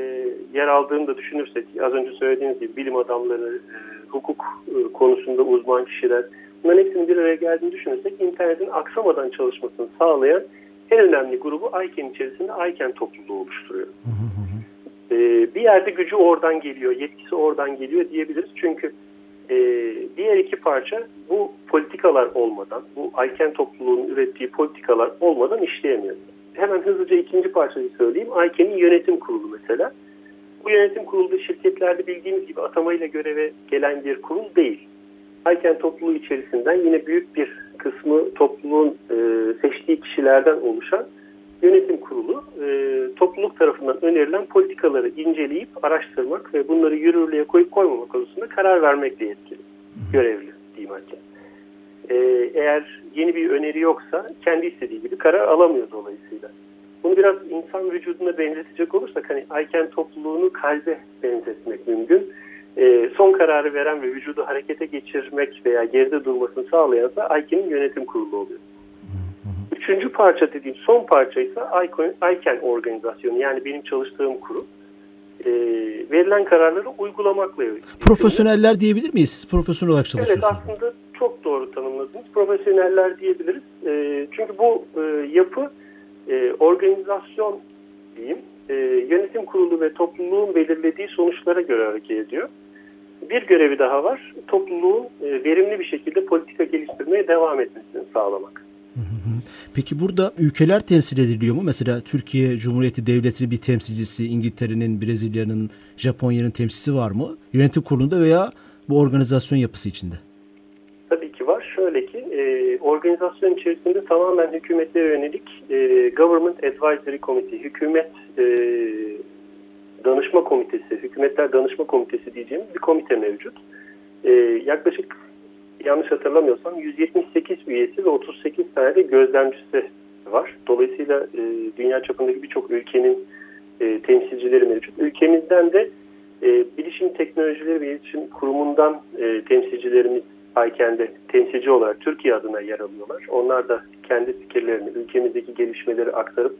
yer 0.54 0.68
aldığını 0.68 1.06
da 1.06 1.16
düşünürsek, 1.16 1.64
az 1.82 1.92
önce 1.92 2.10
söylediğiniz 2.12 2.60
gibi 2.60 2.76
bilim 2.76 2.96
adamları, 2.96 3.56
e, 3.56 4.08
hukuk 4.08 4.44
e, 4.68 4.92
konusunda 4.92 5.42
uzman 5.42 5.84
kişiler, 5.84 6.24
bunların 6.64 6.84
hepsinin 6.84 7.08
bir 7.08 7.16
araya 7.16 7.34
geldiğini 7.34 7.72
düşünürsek 7.72 8.20
internetin 8.20 8.68
aksamadan 8.72 9.30
çalışmasını 9.30 9.86
sağlayan 9.98 10.42
en 10.90 10.98
önemli 10.98 11.36
grubu 11.36 11.66
ICANN 11.66 12.10
içerisinde 12.10 12.52
ICANN 12.70 12.92
topluluğu 12.92 13.40
oluşturuyor. 13.40 13.86
E, 15.10 15.16
bir 15.54 15.60
yerde 15.60 15.90
gücü 15.90 16.16
oradan 16.16 16.60
geliyor, 16.60 16.96
yetkisi 16.96 17.34
oradan 17.34 17.76
geliyor 17.76 18.10
diyebiliriz. 18.10 18.50
Çünkü 18.54 18.92
e, 19.50 19.56
diğer 20.16 20.36
iki 20.36 20.56
parça 20.56 21.02
bu 21.28 21.52
politikalar 21.68 22.28
olmadan, 22.34 22.82
bu 22.96 23.12
ICANN 23.24 23.52
topluluğunun 23.52 24.08
ürettiği 24.08 24.50
politikalar 24.50 25.10
olmadan 25.20 25.62
işleyemiyor. 25.62 26.16
Hemen 26.54 26.78
hızlıca 26.78 27.16
ikinci 27.16 27.52
parçayı 27.52 27.88
söyleyeyim. 27.98 28.28
ICANN'in 28.28 28.76
yönetim 28.76 29.16
kurulu 29.16 29.48
mesela. 29.48 29.92
Bu 30.64 30.70
yönetim 30.70 31.04
kurulu 31.04 31.38
şirketlerde 31.38 32.06
bildiğimiz 32.06 32.46
gibi 32.46 32.60
atamayla 32.60 33.06
göreve 33.06 33.52
gelen 33.70 34.04
bir 34.04 34.22
kurul 34.22 34.54
değil. 34.56 34.88
ICANN 35.52 35.78
topluluğu 35.78 36.14
içerisinden 36.14 36.78
yine 36.84 37.06
büyük 37.06 37.36
bir 37.36 37.52
kısmı 37.78 38.34
topluluğun 38.34 38.96
e, 39.10 39.16
seçtiği 39.62 40.00
kişilerden 40.00 40.56
oluşan 40.56 41.06
yönetim 41.62 41.96
kurulu 41.96 42.44
e, 42.62 42.66
topluluk 43.16 43.58
tarafından 43.58 44.04
önerilen 44.04 44.46
politikaları 44.46 45.08
inceleyip 45.08 45.84
araştırmak 45.84 46.54
ve 46.54 46.68
bunları 46.68 46.96
yürürlüğe 46.96 47.44
koyup 47.44 47.70
koymamak 47.70 48.08
konusunda 48.08 48.46
karar 48.46 48.82
vermekle 48.82 49.26
yetkili, 49.26 49.58
görevli 50.12 50.50
diyeyim 50.76 50.94
hatta. 50.94 51.16
E, 52.14 52.16
eğer 52.54 53.02
yeni 53.14 53.34
bir 53.34 53.50
öneri 53.50 53.80
yoksa 53.80 54.30
kendi 54.44 54.66
istediği 54.66 55.02
gibi 55.02 55.16
karar 55.16 55.48
alamıyor 55.48 55.90
dolayısıyla. 55.92 56.48
Bunu 57.04 57.16
biraz 57.16 57.36
insan 57.50 57.90
vücuduna 57.90 58.38
benzetecek 58.38 58.94
olursak 58.94 59.30
hani 59.30 59.44
ICANN 59.62 59.90
topluluğunu 59.90 60.52
kalbe 60.52 60.98
benzetmek 61.22 61.88
mümkün. 61.88 62.32
E, 62.76 63.10
son 63.16 63.32
kararı 63.32 63.74
veren 63.74 64.02
ve 64.02 64.06
vücudu 64.06 64.42
harekete 64.46 64.86
geçirmek 64.86 65.62
veya 65.66 65.84
geride 65.84 66.24
durmasını 66.24 66.64
sağlayan 66.64 67.10
da 67.16 67.38
ICANN'in 67.38 67.70
yönetim 67.70 68.04
kurulu 68.04 68.36
oluyor. 68.36 68.60
Üçüncü 69.90 70.12
parça 70.12 70.52
dediğim 70.52 70.76
son 70.76 71.06
parça 71.06 71.40
ise 71.40 71.60
ICANN 72.32 72.60
organizasyonu 72.62 73.38
yani 73.38 73.64
benim 73.64 73.82
çalıştığım 73.82 74.38
kurum. 74.38 74.66
E, 75.44 75.50
verilen 76.10 76.44
kararları 76.44 76.88
uygulamakla 76.98 77.64
Profesyoneller 78.00 78.80
diyebilir 78.80 79.14
miyiz? 79.14 79.30
Siz 79.30 79.50
profesyonel 79.50 79.92
olarak 79.92 80.06
çalışıyorsunuz. 80.06 80.48
Evet 80.52 80.74
aslında 80.74 80.92
çok 81.18 81.44
doğru 81.44 81.70
tanımladınız. 81.70 82.24
Profesyoneller 82.34 83.20
diyebiliriz. 83.20 83.62
E, 83.86 84.26
çünkü 84.32 84.58
bu 84.58 84.84
e, 84.96 85.00
yapı 85.32 85.70
e, 86.28 86.52
organizasyon 86.58 87.58
diyeyim 88.16 88.38
e, 88.68 88.74
yönetim 89.08 89.44
kurulu 89.44 89.80
ve 89.80 89.92
topluluğun 89.92 90.54
belirlediği 90.54 91.08
sonuçlara 91.08 91.60
göre 91.60 91.84
hareket 91.84 92.10
ediyor. 92.10 92.48
Bir 93.30 93.46
görevi 93.46 93.78
daha 93.78 94.04
var. 94.04 94.34
Topluluğun 94.48 95.04
e, 95.22 95.44
verimli 95.44 95.78
bir 95.80 95.84
şekilde 95.84 96.24
politika 96.24 96.64
geliştirmeye 96.64 97.28
devam 97.28 97.60
etmesini 97.60 98.02
sağlamak. 98.14 98.69
Peki 99.74 100.00
burada 100.00 100.32
ülkeler 100.38 100.80
temsil 100.80 101.18
ediliyor 101.18 101.54
mu? 101.54 101.62
Mesela 101.64 102.00
Türkiye 102.00 102.56
Cumhuriyeti 102.56 103.06
Devleti'nin 103.06 103.50
bir 103.50 103.56
temsilcisi, 103.56 104.26
İngiltere'nin, 104.26 105.00
Brezilya'nın, 105.02 105.70
Japonya'nın 105.96 106.50
temsilcisi 106.50 106.94
var 106.94 107.10
mı? 107.10 107.28
Yönetim 107.52 107.82
kurulunda 107.82 108.20
veya 108.20 108.50
bu 108.88 109.00
organizasyon 109.00 109.58
yapısı 109.58 109.88
içinde? 109.88 110.14
Tabii 111.10 111.32
ki 111.32 111.46
var. 111.46 111.72
Şöyle 111.76 112.06
ki 112.06 112.18
e, 112.18 112.78
organizasyon 112.80 113.54
içerisinde 113.54 114.04
tamamen 114.04 114.52
hükümetlere 114.52 115.08
yönelik 115.08 115.42
e, 115.70 116.08
Government 116.16 116.64
Advisory 116.64 117.18
Committee, 117.18 117.58
hükümet 117.58 118.10
e, 118.38 118.44
danışma 120.04 120.44
komitesi, 120.44 120.90
hükümetler 120.90 121.52
danışma 121.52 121.84
komitesi 121.84 122.34
diyeceğimiz 122.34 122.74
bir 122.74 122.80
komite 122.80 123.16
mevcut. 123.16 123.54
Yaklaşık 124.64 125.16
yanlış 125.84 126.10
hatırlamıyorsam 126.10 126.80
178 126.80 127.58
üyesi 127.66 128.04
ve 128.04 128.08
38 128.08 128.64
tane 128.74 128.94
de 128.94 129.02
gözlemcisi 129.02 129.84
var. 130.26 130.56
Dolayısıyla 130.68 131.20
e, 131.20 131.40
dünya 131.76 132.02
çapındaki 132.02 132.42
birçok 132.42 132.70
ülkenin 132.70 133.18
e, 133.80 134.00
temsilcileri 134.00 134.66
mevcut. 134.66 134.98
Ülkemizden 134.98 135.72
de 135.72 135.90
e, 136.42 136.64
Bilişim 136.78 137.12
Teknolojileri 137.12 137.80
ve 137.80 137.86
İletişim 137.86 138.26
Kurumu'ndan 138.26 139.00
e, 139.18 139.42
temsilcilerimiz 139.48 140.22
ICANN'de 140.68 141.08
temsilci 141.28 141.70
olarak 141.70 142.00
Türkiye 142.00 142.34
adına 142.34 142.60
yer 142.60 142.80
alıyorlar. 142.80 143.26
Onlar 143.28 143.68
da 143.68 143.82
kendi 144.08 144.38
fikirlerini, 144.38 144.88
ülkemizdeki 144.88 145.54
gelişmeleri 145.54 146.12
aktarıp 146.12 146.56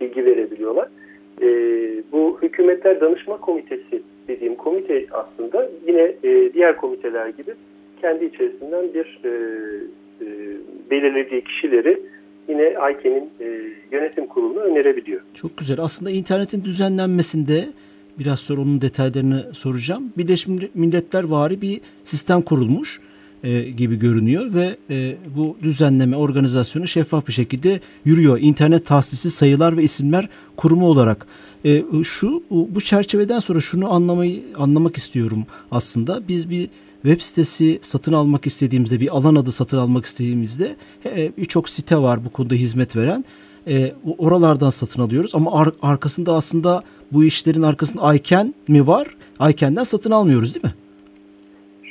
bilgi 0.00 0.24
verebiliyorlar. 0.26 0.88
E, 1.42 1.46
bu 2.12 2.38
Hükümetler 2.42 3.00
Danışma 3.00 3.36
Komitesi 3.36 4.02
dediğim 4.28 4.54
komite 4.54 5.06
aslında 5.10 5.68
yine 5.86 6.12
e, 6.24 6.52
diğer 6.54 6.76
komiteler 6.76 7.28
gibi 7.28 7.52
kendi 8.02 8.24
içerisinden 8.24 8.94
bir 8.94 9.20
e, 9.24 9.30
e, 10.20 10.26
belirlediği 10.90 11.44
kişileri 11.44 12.02
yine 12.48 12.70
ICANN'in 12.70 13.30
e, 13.40 13.46
yönetim 13.92 14.26
kuruluna 14.26 14.60
önerebiliyor. 14.60 15.20
Çok 15.34 15.56
güzel. 15.56 15.80
Aslında 15.80 16.10
internetin 16.10 16.64
düzenlenmesinde 16.64 17.64
biraz 18.18 18.40
sonra 18.40 18.60
onun 18.60 18.80
detaylarını 18.80 19.54
soracağım. 19.54 20.12
Birleşmiş 20.18 20.64
Milletler 20.74 21.24
vari 21.24 21.62
bir 21.62 21.80
sistem 22.02 22.42
kurulmuş 22.42 23.00
e, 23.44 23.62
gibi 23.62 23.98
görünüyor 23.98 24.54
ve 24.54 24.76
e, 24.90 25.16
bu 25.36 25.56
düzenleme 25.62 26.16
organizasyonu 26.16 26.86
şeffaf 26.86 27.26
bir 27.26 27.32
şekilde 27.32 27.80
yürüyor. 28.04 28.38
İnternet 28.40 28.86
tahsisi 28.86 29.30
sayılar 29.30 29.76
ve 29.76 29.82
isimler 29.82 30.28
kurumu 30.56 30.86
olarak. 30.86 31.26
E, 31.64 31.82
şu 32.04 32.42
bu 32.50 32.80
çerçeveden 32.80 33.38
sonra 33.38 33.60
şunu 33.60 33.92
anlamayı 33.92 34.42
anlamak 34.58 34.96
istiyorum 34.96 35.46
aslında. 35.70 36.28
Biz 36.28 36.50
bir 36.50 36.68
web 37.02 37.20
sitesi 37.20 37.78
satın 37.80 38.12
almak 38.12 38.46
istediğimizde 38.46 39.00
bir 39.00 39.08
alan 39.08 39.34
adı 39.34 39.50
satın 39.50 39.78
almak 39.78 40.04
istediğimizde 40.04 40.64
e, 41.06 41.36
birçok 41.38 41.68
site 41.68 41.96
var 41.96 42.18
bu 42.24 42.32
konuda 42.32 42.54
hizmet 42.54 42.96
veren. 42.96 43.24
E, 43.66 43.74
oralardan 44.18 44.70
satın 44.70 45.02
alıyoruz 45.02 45.34
ama 45.34 45.60
ar- 45.60 45.74
arkasında 45.82 46.32
aslında 46.32 46.82
bu 47.12 47.24
işlerin 47.24 47.62
arkasında 47.62 48.14
ICANN 48.14 48.54
mi 48.68 48.86
var? 48.86 49.06
ICANN'den 49.50 49.82
satın 49.82 50.10
almıyoruz 50.10 50.54
değil 50.54 50.64
mi? 50.64 50.74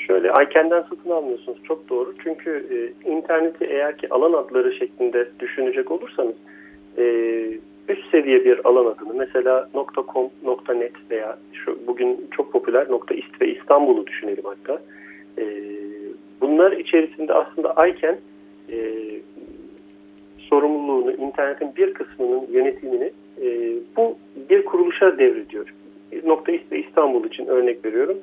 Şöyle 0.07 0.27
ICANN'den 0.27 0.81
satın 0.89 1.09
almıyorsunuz 1.09 1.57
çok 1.67 1.89
doğru. 1.89 2.13
Çünkü 2.23 2.49
e, 2.71 2.75
interneti 3.11 3.65
eğer 3.65 3.97
ki 3.97 4.09
alan 4.09 4.33
adları 4.33 4.73
şeklinde 4.79 5.29
düşünecek 5.39 5.91
olursanız 5.91 6.35
e, 6.97 7.03
üst 7.89 8.11
seviye 8.11 8.45
bir 8.45 8.67
alan 8.67 8.85
adını 8.85 9.13
mesela 9.13 9.69
.com, 10.13 10.29
.net 10.75 10.93
veya 11.11 11.37
şu 11.53 11.79
bugün 11.87 12.27
çok 12.31 12.51
popüler 12.53 12.87
.ist 13.15 13.41
ve 13.41 13.55
İstanbul'u 13.55 14.07
düşünelim 14.07 14.43
hatta. 14.43 14.81
E, 15.37 15.45
bunlar 16.41 16.71
içerisinde 16.71 17.33
aslında 17.33 17.87
ICANN 17.87 18.17
e, 18.71 18.77
sorumluluğunu, 20.37 21.11
internetin 21.11 21.75
bir 21.77 21.93
kısmının 21.93 22.47
yönetimini 22.51 23.11
e, 23.41 23.73
bu 23.97 24.17
bir 24.49 24.65
kuruluşa 24.65 25.17
devrediyor. 25.17 25.73
Nokta 26.25 26.51
ve 26.71 26.79
İstanbul 26.79 27.25
için 27.25 27.45
örnek 27.45 27.85
veriyorum. 27.85 28.17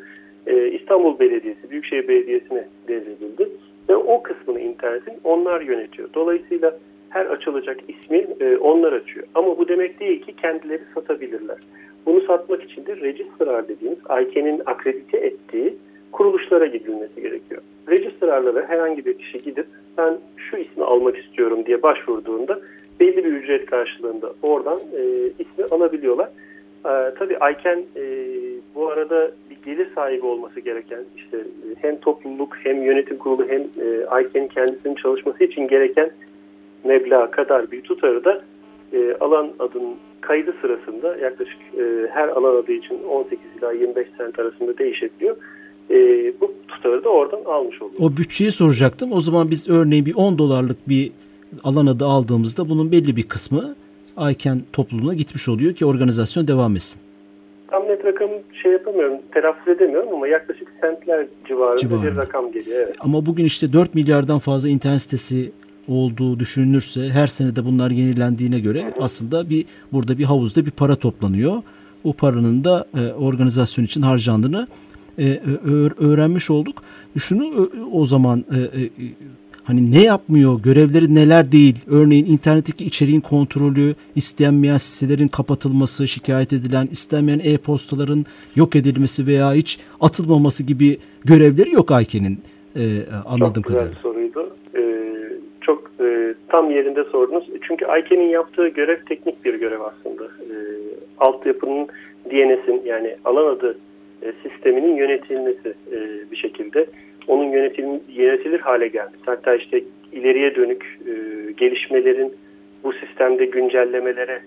E, 0.46 0.70
İstanbul 0.70 1.18
Belediyesi, 1.18 1.70
Büyükşehir 1.70 2.08
Belediyesi'ne 2.08 2.64
devredildi 2.88 3.48
ve 3.88 3.96
o 3.96 4.22
kısmını 4.22 4.60
internetin 4.60 5.14
onlar 5.24 5.60
yönetiyor. 5.60 6.08
Dolayısıyla 6.14 6.78
her 7.10 7.26
açılacak 7.26 7.80
ismi 7.88 8.26
e, 8.40 8.56
onlar 8.56 8.92
açıyor. 8.92 9.26
Ama 9.34 9.58
bu 9.58 9.68
demek 9.68 10.00
değil 10.00 10.22
ki 10.22 10.36
kendileri 10.36 10.82
satabilirler. 10.94 11.58
Bunu 12.06 12.20
satmak 12.20 12.62
için 12.62 12.86
de 12.86 12.96
registrar 12.96 13.68
dediğimiz 13.68 13.98
ICANN'in 13.98 14.62
akredite 14.66 15.16
ettiği 15.18 15.76
kuruluşlara 16.12 16.66
gidilmesi 16.66 17.22
gerekiyor. 17.22 17.62
Registrarlara 17.88 18.68
herhangi 18.68 19.04
bir 19.04 19.18
kişi 19.18 19.42
gidip 19.42 19.66
ben 19.98 20.18
şu 20.36 20.56
ismi 20.56 20.84
almak 20.84 21.18
istiyorum 21.18 21.66
diye 21.66 21.82
başvurduğunda 21.82 22.60
belli 23.00 23.24
bir 23.24 23.32
ücret 23.32 23.66
karşılığında 23.66 24.32
oradan 24.42 24.78
e, 24.78 25.02
ismi 25.38 25.64
alabiliyorlar. 25.70 26.28
E, 26.84 27.14
tabii 27.18 27.38
Ayken 27.38 27.84
e, 27.96 28.02
bu 28.74 28.88
arada 28.88 29.30
bir 29.50 29.56
gelir 29.64 29.88
sahibi 29.94 30.26
olması 30.26 30.60
gereken 30.60 31.00
işte 31.16 31.38
hem 31.82 31.96
topluluk 31.96 32.56
hem 32.62 32.82
yönetim 32.82 33.18
kurulu 33.18 33.48
hem 33.48 33.60
e, 33.60 34.06
Ayken'in 34.06 34.48
kendisinin 34.48 34.94
çalışması 34.94 35.44
için 35.44 35.68
gereken 35.68 36.10
meblağ 36.84 37.30
kadar 37.30 37.70
bir 37.70 37.82
tutarı 37.82 38.24
da 38.24 38.42
e, 38.92 39.14
alan 39.20 39.50
adının 39.58 39.96
kaydı 40.20 40.54
sırasında 40.60 41.16
yaklaşık 41.16 41.58
e, 41.78 42.08
her 42.10 42.28
alan 42.28 42.56
adı 42.56 42.72
için 42.72 43.04
18 43.04 43.40
ila 43.58 43.72
25 43.72 44.08
sent 44.18 44.38
arasında 44.38 44.78
değişebiliyor. 44.78 45.36
E, 45.90 45.94
bu 46.40 46.52
tutarı 46.68 47.04
da 47.04 47.08
oradan 47.08 47.44
almış 47.44 47.82
oluyor. 47.82 48.00
O 48.00 48.16
bütçeyi 48.16 48.52
soracaktım. 48.52 49.12
O 49.12 49.20
zaman 49.20 49.50
biz 49.50 49.68
örneğin 49.68 50.06
bir 50.06 50.14
10 50.14 50.38
dolarlık 50.38 50.88
bir 50.88 51.12
alan 51.64 51.86
adı 51.86 52.04
aldığımızda 52.04 52.68
bunun 52.68 52.92
belli 52.92 53.16
bir 53.16 53.22
kısmı 53.22 53.74
Ayken 54.18 54.60
topluluğuna 54.72 55.14
gitmiş 55.14 55.48
oluyor 55.48 55.74
ki 55.74 55.86
organizasyon 55.86 56.48
devam 56.48 56.76
etsin. 56.76 57.00
Tam 57.70 57.88
net 57.88 58.04
rakamı 58.04 58.32
şey 58.62 58.72
yapamıyorum, 58.72 59.18
telaffuz 59.34 59.68
edemiyorum 59.68 60.14
ama 60.14 60.28
yaklaşık 60.28 60.68
sentler 60.80 61.26
civarında, 61.48 61.76
Civarında. 61.76 62.10
bir 62.10 62.16
rakam 62.16 62.52
geliyor. 62.52 62.78
Evet. 62.86 62.96
Ama 63.00 63.26
bugün 63.26 63.44
işte 63.44 63.72
4 63.72 63.94
milyardan 63.94 64.38
fazla 64.38 64.68
internet 64.68 65.02
sitesi 65.02 65.52
olduğu 65.88 66.38
düşünülürse 66.38 67.00
her 67.00 67.26
sene 67.26 67.56
de 67.56 67.64
bunlar 67.64 67.90
yenilendiğine 67.90 68.60
göre 68.60 68.92
aslında 69.00 69.50
bir 69.50 69.64
burada 69.92 70.18
bir 70.18 70.24
havuzda 70.24 70.66
bir 70.66 70.70
para 70.70 70.96
toplanıyor. 70.96 71.52
O 72.04 72.12
paranın 72.12 72.64
da 72.64 72.86
e, 72.94 73.12
organizasyon 73.12 73.84
için 73.84 74.02
harcandığını 74.02 74.66
öğrenmiş 76.00 76.50
olduk. 76.50 76.82
Şunu 77.18 77.70
o 77.92 78.04
zaman 78.04 78.44
e, 78.50 78.80
e, 78.80 78.82
hani 79.64 79.92
ne 79.92 80.02
yapmıyor, 80.04 80.62
görevleri 80.62 81.14
neler 81.14 81.52
değil. 81.52 81.76
Örneğin 81.90 82.26
internetteki 82.26 82.84
içeriğin 82.84 83.20
kontrolü, 83.20 83.94
istenmeyen 84.14 84.76
sitelerin 84.76 85.28
kapatılması, 85.28 86.08
şikayet 86.08 86.52
edilen, 86.52 86.86
istenmeyen 86.90 87.40
e-postaların 87.44 88.26
yok 88.56 88.76
edilmesi 88.76 89.26
veya 89.26 89.52
hiç 89.52 89.78
atılmaması 90.00 90.62
gibi 90.62 90.98
görevleri 91.24 91.70
yok 91.70 91.90
Ayken'in 91.90 92.38
e, 92.76 92.82
anladığım 93.26 93.62
çok 93.62 93.64
güzel 93.64 93.78
kadarıyla. 93.78 94.00
soruydu. 94.02 94.50
Ee, 94.76 95.16
çok 95.60 95.90
e, 96.00 96.34
tam 96.48 96.70
yerinde 96.70 97.04
sordunuz. 97.04 97.44
Çünkü 97.68 97.86
Ayken'in 97.86 98.28
yaptığı 98.28 98.68
görev 98.68 98.98
teknik 99.08 99.44
bir 99.44 99.54
görev 99.54 99.80
aslında. 99.80 100.24
Ee, 100.24 100.54
altyapının 101.18 101.88
DNS'in 102.30 102.82
yani 102.84 103.16
alan 103.24 103.46
adı 103.46 103.78
e, 104.22 104.32
sisteminin 104.42 104.96
yönetilmesi 104.96 105.74
e, 105.92 106.30
bir 106.30 106.36
şekilde. 106.36 106.86
Onun 107.28 107.44
yönetil, 107.44 107.84
yönetilir 108.08 108.60
hale 108.60 108.88
gelmesi. 108.88 109.22
Hatta 109.26 109.54
işte 109.54 109.82
ileriye 110.12 110.54
dönük 110.54 110.98
e, 111.06 111.12
gelişmelerin 111.52 112.32
bu 112.84 112.92
sistemde 112.92 113.44
güncellemelere 113.44 114.40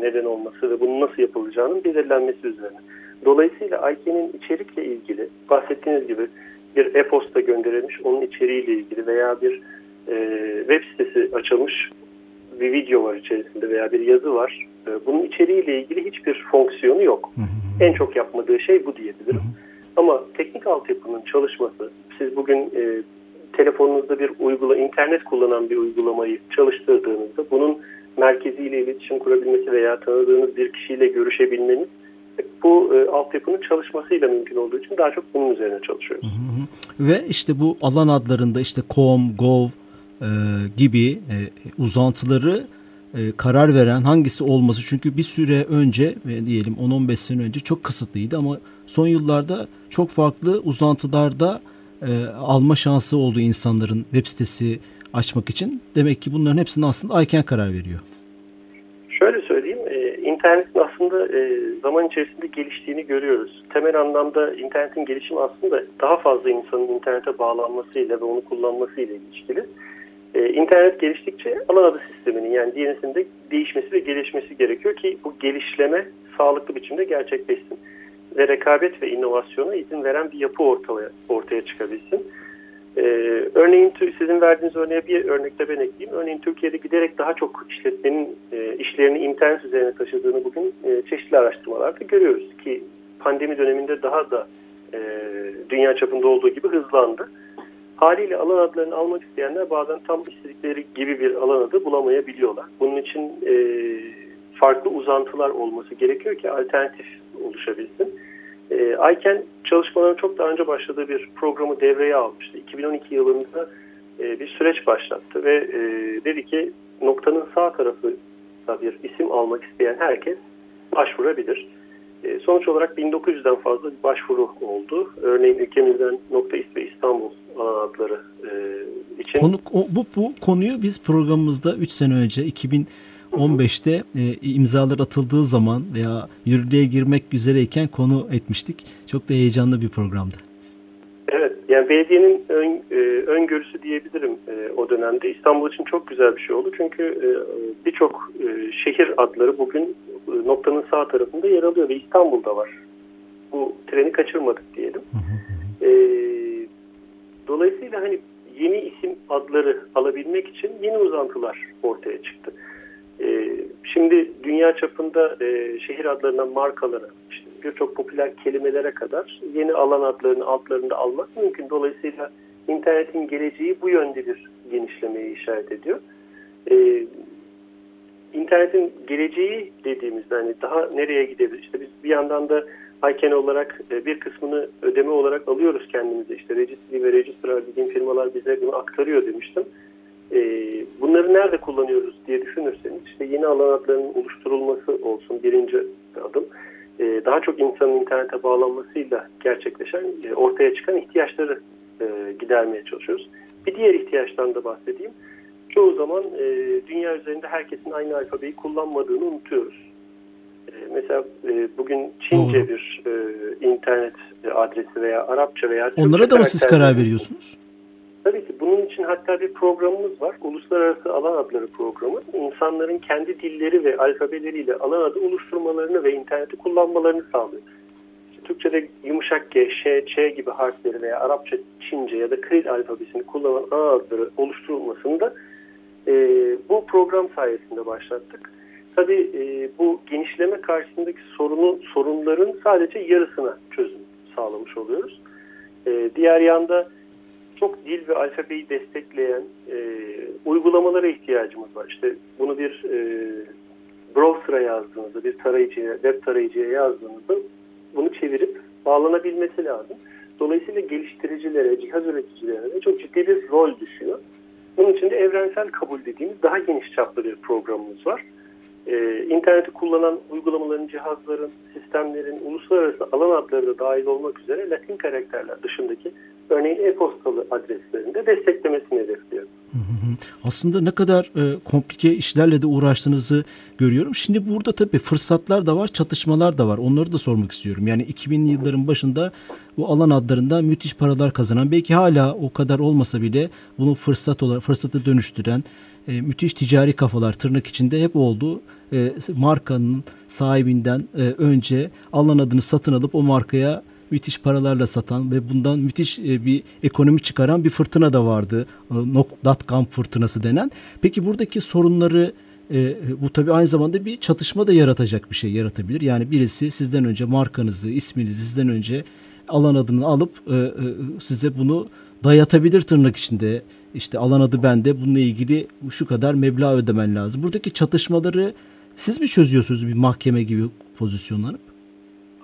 neden 0.00 0.24
olması 0.24 0.70
ve 0.70 0.80
bunun 0.80 1.00
nasıl 1.00 1.22
yapılacağının 1.22 1.84
belirlenmesi 1.84 2.46
üzerine. 2.46 2.78
Dolayısıyla 3.24 3.78
Ayken'in 3.78 4.32
içerikle 4.42 4.84
ilgili 4.84 5.28
bahsettiğiniz 5.50 6.06
gibi 6.06 6.26
bir 6.76 6.94
e-posta 6.94 7.40
gönderilmiş, 7.40 8.00
onun 8.04 8.20
içeriğiyle 8.20 8.72
ilgili 8.72 9.06
veya 9.06 9.40
bir 9.42 9.60
web 10.68 10.82
sitesi 10.90 11.30
açılmış, 11.34 11.90
bir 12.60 12.72
video 12.72 13.04
var 13.04 13.14
içerisinde 13.14 13.68
veya 13.68 13.92
bir 13.92 14.00
yazı 14.00 14.34
var. 14.34 14.66
E, 14.86 14.90
bunun 15.06 15.24
içeriğiyle 15.24 15.80
ilgili 15.80 16.04
hiçbir 16.04 16.46
fonksiyonu 16.50 17.02
yok. 17.02 17.30
En 17.80 17.92
çok 17.92 18.16
yapmadığı 18.16 18.60
şey 18.60 18.86
bu 18.86 18.96
diyebilirim. 18.96 19.42
Ama 19.96 20.22
teknik 20.34 20.66
altyapının 20.66 21.22
çalışması, 21.32 21.90
siz 22.18 22.36
bugün 22.36 22.58
e, 22.76 23.02
telefonunuzda 23.52 24.18
bir 24.18 24.30
uygula, 24.40 24.76
internet 24.76 25.24
kullanan 25.24 25.70
bir 25.70 25.76
uygulamayı 25.76 26.38
çalıştırdığınızda 26.56 27.44
bunun 27.50 27.78
merkeziyle 28.16 28.82
iletişim 28.82 29.18
kurabilmesi 29.18 29.72
veya 29.72 30.00
tanıdığınız 30.00 30.56
bir 30.56 30.72
kişiyle 30.72 31.06
görüşebilmeniz 31.06 31.88
bu 32.62 32.94
e, 32.94 33.10
altyapının 33.10 33.60
çalışmasıyla 33.68 34.28
mümkün 34.28 34.56
olduğu 34.56 34.78
için 34.78 34.96
daha 34.98 35.10
çok 35.10 35.24
bunun 35.34 35.50
üzerine 35.50 35.80
çalışıyoruz. 35.86 36.26
Ve 37.00 37.26
işte 37.28 37.60
bu 37.60 37.76
alan 37.82 38.08
adlarında 38.08 38.60
işte 38.60 38.82
com, 38.90 39.20
gov 39.38 39.66
e, 40.20 40.28
gibi 40.76 41.10
e, 41.12 41.36
uzantıları 41.78 42.56
e, 42.56 42.62
karar 43.36 43.74
veren 43.74 44.02
hangisi 44.02 44.44
olması 44.44 44.82
çünkü 44.86 45.16
bir 45.16 45.22
süre 45.22 45.64
önce 45.64 46.04
e, 46.04 46.46
diyelim 46.46 46.74
10-15 46.74 47.16
sene 47.16 47.42
önce 47.42 47.60
çok 47.60 47.84
kısıtlıydı 47.84 48.38
ama 48.38 48.58
son 48.86 49.06
yıllarda 49.06 49.66
çok 49.90 50.10
farklı 50.10 50.60
uzantılarda 50.60 51.60
e, 52.02 52.10
alma 52.38 52.76
şansı 52.76 53.18
oldu 53.18 53.40
insanların 53.40 54.02
web 54.02 54.26
sitesi 54.26 54.78
açmak 55.14 55.50
için. 55.50 55.82
Demek 55.94 56.22
ki 56.22 56.32
bunların 56.32 56.58
hepsini 56.58 56.86
aslında 56.86 57.14
Ayken 57.14 57.42
karar 57.42 57.68
veriyor. 57.68 58.00
Şöyle 59.08 59.40
söyleyeyim, 59.40 59.78
e, 59.86 60.16
internetin 60.16 60.80
aslında 60.80 61.38
e, 61.38 61.60
zaman 61.82 62.06
içerisinde 62.06 62.46
geliştiğini 62.46 63.06
görüyoruz. 63.06 63.62
Temel 63.72 64.00
anlamda 64.00 64.54
internetin 64.54 65.04
gelişimi 65.04 65.40
aslında 65.40 65.82
daha 66.00 66.16
fazla 66.16 66.50
insanın 66.50 66.88
internete 66.88 67.38
bağlanmasıyla 67.38 68.20
ve 68.20 68.24
onu 68.24 68.40
kullanmasıyla 68.40 69.14
ilişkili. 69.14 69.66
E, 70.36 70.48
internet 70.48 71.00
geliştikçe 71.00 71.58
alan 71.68 71.84
adı 71.84 72.00
sisteminin 72.12 72.50
yani 72.50 72.72
DNS'in 72.72 73.14
de 73.14 73.24
değişmesi 73.50 73.92
ve 73.92 73.98
gelişmesi 73.98 74.56
gerekiyor 74.56 74.96
ki 74.96 75.18
bu 75.24 75.34
gelişleme 75.40 76.06
sağlıklı 76.38 76.74
biçimde 76.74 77.04
gerçekleşsin. 77.04 77.78
Ve 78.36 78.48
rekabet 78.48 79.02
ve 79.02 79.10
inovasyona 79.10 79.74
izin 79.74 80.04
veren 80.04 80.32
bir 80.32 80.38
yapı 80.38 80.62
ortaya, 80.62 81.10
ortaya 81.28 81.64
çıkabilsin. 81.64 82.26
Ee, 82.96 83.02
örneğin 83.54 83.92
sizin 84.18 84.40
verdiğiniz 84.40 84.76
örneğe 84.76 85.06
bir 85.06 85.24
örnekte 85.24 85.68
ben 85.68 85.80
ekleyeyim. 85.80 86.18
Örneğin 86.18 86.38
Türkiye'de 86.38 86.76
giderek 86.76 87.18
daha 87.18 87.34
çok 87.34 87.66
işletmenin 87.70 88.36
e, 88.52 88.76
işlerini 88.76 89.18
internet 89.18 89.64
üzerine 89.64 89.92
taşıdığını 89.92 90.44
bugün 90.44 90.74
e, 90.84 91.02
çeşitli 91.10 91.38
araştırmalarda 91.38 92.04
görüyoruz 92.04 92.56
ki 92.64 92.82
pandemi 93.18 93.58
döneminde 93.58 94.02
daha 94.02 94.30
da 94.30 94.46
e, 94.94 94.98
dünya 95.70 95.96
çapında 95.96 96.28
olduğu 96.28 96.48
gibi 96.48 96.68
hızlandı. 96.68 97.28
Haliyle 97.96 98.36
alan 98.36 98.58
adlarını 98.58 98.94
almak 98.96 99.22
isteyenler 99.22 99.70
bazen 99.70 99.98
tam 100.06 100.22
istedikleri 100.22 100.86
gibi 100.94 101.20
bir 101.20 101.34
alan 101.34 101.62
adı 101.62 101.84
bulamayabiliyorlar. 101.84 102.64
Bunun 102.80 102.96
için 102.96 103.32
e, 103.46 103.54
farklı 104.54 104.90
uzantılar 104.90 105.50
olması 105.50 105.94
gerekiyor 105.94 106.34
ki 106.34 106.50
alternatif 106.50 107.06
oluşabilsin. 107.44 108.20
E, 108.70 108.96
Ayken 108.96 109.42
çalışmaların 109.64 110.14
çok 110.14 110.38
daha 110.38 110.48
önce 110.48 110.66
başladığı 110.66 111.08
bir 111.08 111.28
programı 111.34 111.80
devreye 111.80 112.16
almıştı. 112.16 112.58
2012 112.58 113.14
yılında 113.14 113.68
e, 114.20 114.40
bir 114.40 114.48
süreç 114.48 114.86
başlattı 114.86 115.44
ve 115.44 115.56
e, 115.56 115.80
dedi 116.24 116.46
ki 116.46 116.72
noktanın 117.02 117.44
sağ 117.54 117.72
tarafı 117.72 118.16
bir 118.82 119.10
isim 119.10 119.32
almak 119.32 119.64
isteyen 119.64 119.96
herkes 119.98 120.38
başvurabilir. 120.96 121.68
E, 122.24 122.38
sonuç 122.38 122.68
olarak 122.68 122.98
1900'den 122.98 123.56
fazla 123.56 123.90
başvuru 124.04 124.48
oldu. 124.60 125.10
Örneğin 125.22 125.58
ülkemizden 125.58 126.18
Nokta 126.30 126.56
ve 126.76 126.88
İstanbul 126.88 127.25
adları 128.06 128.20
e, 129.18 129.20
için. 129.20 129.38
Konu, 129.38 129.58
bu, 129.72 130.06
bu 130.16 130.32
konuyu 130.40 130.82
biz 130.82 131.02
programımızda 131.02 131.74
3 131.74 131.90
sene 131.90 132.14
önce 132.14 132.42
2015'te 132.42 133.90
e, 133.92 134.22
imzalar 134.42 134.98
atıldığı 134.98 135.44
zaman 135.44 135.82
veya 135.94 136.28
yürürlüğe 136.46 136.84
girmek 136.84 137.22
üzereyken 137.32 137.88
konu 137.88 138.28
etmiştik. 138.32 138.84
Çok 139.06 139.28
da 139.28 139.34
heyecanlı 139.34 139.82
bir 139.82 139.88
programdı. 139.88 140.36
Evet, 141.28 141.52
yani 141.68 141.88
belediyenin 141.88 142.44
ön, 142.48 142.82
e, 142.90 142.96
öngörüsü 143.26 143.82
diyebilirim 143.82 144.36
e, 144.48 144.72
o 144.76 144.88
dönemde. 144.88 145.30
İstanbul 145.30 145.72
için 145.72 145.84
çok 145.84 146.06
güzel 146.06 146.36
bir 146.36 146.40
şey 146.40 146.56
oldu. 146.56 146.70
Çünkü 146.76 147.02
e, 147.02 147.28
birçok 147.86 148.32
e, 148.40 148.72
şehir 148.72 149.14
adları 149.16 149.58
bugün 149.58 149.96
e, 150.28 150.48
noktanın 150.48 150.84
sağ 150.90 151.08
tarafında 151.08 151.46
yer 151.46 151.62
alıyor 151.62 151.88
ve 151.88 151.96
İstanbul'da 151.96 152.56
var. 152.56 152.70
Bu 153.52 153.76
treni 153.86 154.12
kaçırmadık 154.12 154.76
diyelim. 154.76 155.00
E, 155.82 155.88
dolayısıyla 157.46 158.00
hani 158.00 158.18
yeni 158.58 158.78
isim 158.78 159.16
adları 159.28 159.80
alabilmek 159.94 160.48
için 160.48 160.70
yeni 160.82 160.98
uzantılar 160.98 161.58
ortaya 161.82 162.22
çıktı. 162.22 162.52
E, 163.20 163.50
şimdi 163.84 164.30
dünya 164.42 164.76
çapında 164.76 165.36
e, 165.40 165.78
şehir 165.80 166.04
adlarından 166.04 166.48
markalara, 166.48 167.08
işte 167.30 167.46
birçok 167.64 167.96
popüler 167.96 168.36
kelimelere 168.36 168.90
kadar 168.90 169.40
yeni 169.54 169.72
alan 169.72 170.02
adlarını 170.02 170.44
altlarında 170.44 170.96
almak 170.96 171.36
mümkün. 171.36 171.70
Dolayısıyla 171.70 172.30
internetin 172.68 173.28
geleceği 173.28 173.76
bu 173.82 173.88
yönde 173.88 174.26
bir 174.26 174.44
genişlemeye 174.70 175.30
işaret 175.30 175.72
ediyor. 175.72 175.98
Ee, 176.70 177.06
internetin 178.34 178.92
geleceği 179.06 179.72
dediğimizde 179.84 180.34
hani 180.34 180.54
daha 180.62 180.86
nereye 180.94 181.24
gidebilir? 181.24 181.62
İşte 181.62 181.80
biz 181.80 181.88
bir 182.04 182.08
yandan 182.08 182.48
da 182.48 182.64
Ayken 183.02 183.30
olarak 183.30 183.80
bir 184.06 184.20
kısmını 184.20 184.68
ödeme 184.82 185.10
olarak 185.10 185.48
alıyoruz 185.48 185.88
kendimize. 185.92 186.34
İşte 186.34 186.56
Registry 186.56 187.02
ve 187.02 187.12
Registrar 187.12 187.66
dediğim 187.66 187.88
firmalar 187.88 188.34
bize 188.34 188.62
bunu 188.62 188.76
aktarıyor 188.76 189.26
demiştim. 189.26 189.64
Ee, 190.32 190.84
bunları 191.00 191.34
nerede 191.34 191.56
kullanıyoruz 191.56 192.14
diye 192.26 192.42
düşünürseniz 192.42 193.00
işte 193.06 193.24
yeni 193.24 193.46
alan 193.46 193.72
adlarının 193.72 194.14
oluşturulması 194.14 194.98
olsun 195.02 195.42
birinci 195.42 195.78
adım 196.30 196.44
daha 197.00 197.40
çok 197.40 197.60
insanın 197.60 198.00
internete 198.00 198.42
bağlanmasıyla 198.42 199.28
gerçekleşen, 199.44 200.04
ortaya 200.36 200.74
çıkan 200.74 200.96
ihtiyaçları 200.96 201.60
gidermeye 202.38 202.84
çalışıyoruz. 202.84 203.28
Bir 203.66 203.74
diğer 203.74 203.94
ihtiyaçtan 203.94 204.54
da 204.54 204.64
bahsedeyim. 204.64 205.12
çoğu 205.68 205.94
zaman 205.94 206.24
e, 206.38 206.46
dünya 206.88 207.16
üzerinde 207.16 207.46
herkesin 207.46 207.90
aynı 207.90 208.16
alfabeyi 208.16 208.56
kullanmadığını 208.56 209.24
unutuyoruz. 209.24 209.74
E, 210.68 210.94
mesela 210.94 211.24
e, 211.48 211.68
bugün 211.78 212.12
Çince 212.20 212.60
Doğru. 212.60 212.68
bir 212.68 213.02
e, 213.06 213.66
internet 213.66 214.14
adresi 214.54 215.02
veya 215.02 215.26
Arapça 215.26 215.70
veya 215.70 215.86
Türkçe 215.86 216.02
Onlara 216.02 216.30
da 216.30 216.36
mı 216.36 216.44
siz 216.44 216.66
karar 216.66 216.96
veriyorsunuz? 216.96 217.56
Tabii 218.24 218.46
ki 218.46 218.52
bunun 218.60 218.86
için 218.86 219.02
hatta 219.02 219.40
bir 219.40 219.52
programımız 219.52 220.22
var. 220.22 220.36
Uluslararası 220.40 221.14
Alan 221.14 221.36
Adları 221.36 221.66
programı. 221.66 222.20
İnsanların 222.32 222.98
kendi 222.98 223.40
dilleri 223.40 223.84
ve 223.84 223.96
alfabeleriyle 223.96 224.74
alan 224.74 225.00
adı 225.00 225.20
oluşturmalarını 225.20 226.04
ve 226.04 226.12
interneti 226.12 226.56
kullanmalarını 226.56 227.24
sağlıyor. 227.32 227.62
İşte 228.30 228.42
Türkçe'de 228.44 228.88
yumuşak 229.04 229.50
G, 229.50 229.70
Ş, 229.70 230.04
Ç 230.06 230.36
gibi 230.36 230.50
harfleri 230.50 231.02
veya 231.02 231.20
Arapça, 231.20 231.56
Çince 231.90 232.16
ya 232.16 232.30
da 232.30 232.40
Kril 232.40 232.70
alfabesini 232.70 233.22
kullanan 233.22 233.66
alan 233.70 233.98
adları 233.98 234.30
oluşturulmasını 234.36 235.20
da 235.20 235.34
e, 236.08 236.12
bu 236.68 236.86
program 236.86 237.28
sayesinde 237.36 237.86
başlattık. 237.86 238.55
Tabii 238.96 239.30
e, 239.34 239.68
bu 239.78 240.00
genişleme 240.10 240.60
karşısındaki 240.60 241.20
sorunu, 241.36 241.78
sorunların 241.94 242.54
sadece 242.64 242.98
yarısına 242.98 243.58
çözüm 243.70 244.00
sağlamış 244.36 244.76
oluyoruz. 244.76 245.20
E, 245.86 246.10
diğer 246.16 246.40
yanda 246.40 246.88
çok 247.60 247.86
dil 247.86 248.08
ve 248.08 248.14
alfabeyi 248.14 248.68
destekleyen 248.68 249.42
e, 249.70 249.76
uygulamalara 250.44 251.06
ihtiyacımız 251.06 251.76
var. 251.76 251.86
İşte 251.88 252.14
bunu 252.38 252.58
bir 252.58 252.84
e, 252.84 252.98
browser'a 254.16 254.60
yazdığınızda, 254.60 255.24
bir 255.24 255.38
tarayıcıya, 255.38 255.92
web 255.92 256.24
tarayıcıya 256.24 256.68
yazdığınızda 256.68 257.34
bunu 257.96 258.14
çevirip 258.14 258.60
bağlanabilmesi 258.86 259.64
lazım. 259.64 259.96
Dolayısıyla 260.40 260.80
geliştiricilere, 260.80 261.80
cihaz 261.80 262.06
üreticilerine 262.06 262.80
çok 262.80 263.00
ciddi 263.00 263.26
bir 263.26 263.48
rol 263.48 263.80
düşüyor. 263.80 264.18
Bunun 264.76 264.92
için 264.92 265.10
de 265.10 265.16
evrensel 265.16 265.68
kabul 265.68 266.04
dediğimiz 266.04 266.42
daha 266.42 266.58
geniş 266.58 266.92
çaplı 266.92 267.24
bir 267.24 267.36
programımız 267.36 268.06
var. 268.06 268.22
Ee, 268.86 269.24
interneti 269.28 269.70
kullanan 269.70 270.18
uygulamaların, 270.30 270.86
cihazların, 270.86 271.50
sistemlerin 271.74 272.40
uluslararası 272.44 273.08
alan 273.12 273.42
adları 273.42 273.66
da 273.66 273.78
dahil 273.78 274.06
olmak 274.06 274.40
üzere 274.40 274.70
Latin 274.70 274.96
karakterler 274.96 275.62
dışındaki 275.62 276.12
örneğin 276.50 276.84
e-postalı 276.84 277.46
adreslerinde 277.50 278.26
desteklemesini 278.26 278.98
hedefliyor. 278.98 279.46
Aslında 280.44 280.80
ne 280.80 280.90
kadar 280.90 281.30
e, 281.36 281.58
komplike 281.64 282.14
işlerle 282.14 282.62
de 282.62 282.66
uğraştığınızı 282.66 283.44
görüyorum. 283.78 284.14
Şimdi 284.14 284.48
burada 284.48 284.72
tabii 284.72 284.98
fırsatlar 284.98 285.66
da 285.66 285.76
var, 285.76 285.88
çatışmalar 285.88 286.58
da 286.58 286.68
var. 286.68 286.78
Onları 286.78 287.12
da 287.12 287.18
sormak 287.18 287.52
istiyorum. 287.52 287.86
Yani 287.86 288.02
2000'li 288.02 288.50
yılların 288.50 288.86
başında 288.86 289.32
bu 289.76 289.88
alan 289.88 290.10
adlarında 290.10 290.62
müthiş 290.62 290.94
paralar 290.94 291.32
kazanan, 291.32 291.70
belki 291.70 291.94
hala 291.94 292.34
o 292.34 292.52
kadar 292.52 292.78
olmasa 292.78 293.22
bile 293.22 293.50
bunu 293.78 293.94
fırsat 293.94 294.42
olarak 294.42 294.62
fırsatı 294.62 295.04
dönüştüren 295.04 295.64
e, 296.08 296.20
müthiş 296.20 296.54
ticari 296.54 296.92
kafalar 296.92 297.32
tırnak 297.32 297.66
içinde 297.66 298.02
hep 298.02 298.16
oldu. 298.16 298.60
E, 298.92 299.12
markanın 299.36 300.04
sahibinden 300.28 301.08
e, 301.18 301.22
önce 301.22 301.90
alan 302.12 302.38
adını 302.38 302.62
satın 302.62 302.92
alıp 302.92 303.14
o 303.14 303.22
markaya 303.22 303.82
müthiş 304.10 304.40
paralarla 304.40 304.86
satan 304.86 305.30
ve 305.30 305.48
bundan 305.48 305.78
müthiş 305.78 306.18
e, 306.18 306.44
bir 306.44 306.62
ekonomi 306.82 307.20
çıkaran 307.20 307.64
bir 307.64 307.70
fırtına 307.70 308.12
da 308.12 308.26
vardı. 308.26 308.66
Dotcom 309.44 309.84
fırtınası 309.84 310.42
denen. 310.42 310.70
Peki 311.02 311.26
buradaki 311.26 311.60
sorunları 311.60 312.32
e, 312.74 312.96
bu 313.22 313.30
tabii 313.30 313.52
aynı 313.52 313.66
zamanda 313.66 314.04
bir 314.04 314.16
çatışma 314.16 314.66
da 314.66 314.72
yaratacak 314.72 315.30
bir 315.30 315.36
şey 315.36 315.52
yaratabilir. 315.52 316.00
Yani 316.00 316.30
birisi 316.30 316.70
sizden 316.70 317.04
önce 317.04 317.24
markanızı, 317.24 317.90
isminizi 317.90 318.44
sizden 318.44 318.68
önce 318.68 319.04
alan 319.48 319.74
adını 319.74 320.06
alıp 320.06 320.30
e, 320.50 320.54
e, 320.54 320.70
size 321.20 321.58
bunu 321.58 321.88
dayatabilir 322.24 322.82
tırnak 322.82 323.16
içinde. 323.16 323.62
İşte 323.94 324.18
alan 324.18 324.40
adı 324.40 324.62
bende 324.62 325.00
bununla 325.00 325.18
ilgili 325.18 325.66
şu 325.90 326.06
kadar 326.06 326.34
meblağ 326.34 326.74
ödemen 326.74 327.14
lazım. 327.14 327.42
Buradaki 327.42 327.70
çatışmaları 327.70 328.54
siz 328.96 329.20
mi 329.20 329.28
çözüyorsunuz 329.28 329.86
bir 329.86 329.94
mahkeme 329.94 330.42
gibi 330.42 330.64
pozisyonlanıp? 330.98 331.75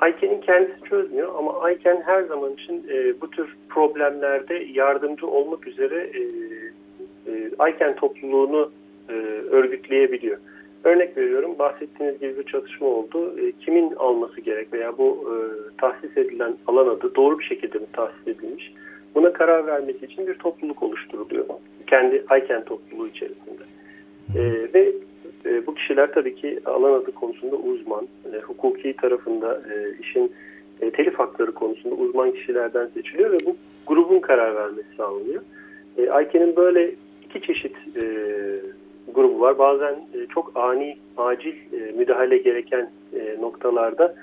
Ayken'in 0.02 0.40
kendisi 0.40 0.82
çözmüyor 0.88 1.34
ama 1.38 1.60
Ayken 1.60 2.02
her 2.06 2.22
zaman 2.22 2.52
için 2.52 2.86
e, 2.90 3.20
bu 3.20 3.30
tür 3.30 3.56
problemlerde 3.68 4.66
yardımcı 4.72 5.26
olmak 5.26 5.66
üzere 5.66 6.10
e, 6.14 6.20
e, 7.32 7.50
Ayken 7.58 7.96
topluluğunu 7.96 8.70
e, 9.08 9.12
örgütleyebiliyor. 9.50 10.38
Örnek 10.84 11.16
veriyorum 11.16 11.58
bahsettiğiniz 11.58 12.20
gibi 12.20 12.38
bir 12.38 12.44
çatışma 12.44 12.86
oldu. 12.86 13.38
E, 13.40 13.52
kimin 13.52 13.92
alması 13.92 14.40
gerek 14.40 14.72
veya 14.72 14.98
bu 14.98 15.24
e, 15.30 15.36
tahsis 15.80 16.16
edilen 16.16 16.56
alan 16.66 16.86
adı 16.86 17.14
doğru 17.14 17.38
bir 17.38 17.44
şekilde 17.44 17.78
mi 17.78 17.86
tahsis 17.92 18.28
edilmiş? 18.28 18.72
Buna 19.14 19.32
karar 19.32 19.66
vermesi 19.66 20.04
için 20.06 20.26
bir 20.26 20.34
topluluk 20.34 20.82
oluşturuluyor. 20.82 21.44
Kendi 21.86 22.24
Ayken 22.28 22.64
topluluğu 22.64 23.08
içerisinde. 23.08 23.62
E, 24.36 24.40
ve 24.74 24.92
e, 25.46 25.66
bu 25.66 25.74
kişiler 25.74 26.12
tabii 26.12 26.35
ki 26.35 26.61
alan 26.64 26.92
adı 26.92 27.12
konusunda 27.12 27.57
uzman, 27.57 28.09
e, 28.33 28.38
hukuki 28.38 28.96
tarafında 28.96 29.62
e, 29.74 29.96
işin 30.00 30.33
e, 30.81 30.90
telif 30.90 31.18
hakları 31.18 31.52
konusunda 31.52 31.94
uzman 31.94 32.33
kişilerden 32.33 32.87
seçiliyor 32.94 33.33
ve 33.33 33.38
bu 33.46 33.57
grubun 33.87 34.20
karar 34.20 34.55
vermesi 34.55 34.88
sağlanıyor. 34.96 35.42
E, 35.98 36.11
Ayken'in 36.11 36.57
böyle 36.57 36.94
iki 37.24 37.42
çeşit 37.42 37.76
e, 37.96 38.05
grubu 39.14 39.40
var. 39.40 39.59
Bazen 39.59 39.92
e, 39.92 40.26
çok 40.35 40.52
ani, 40.55 40.96
acil 41.16 41.55
e, 41.72 41.92
müdahale 41.98 42.38
gereken 42.38 42.90
e, 43.14 43.37
noktalarda 43.40 44.14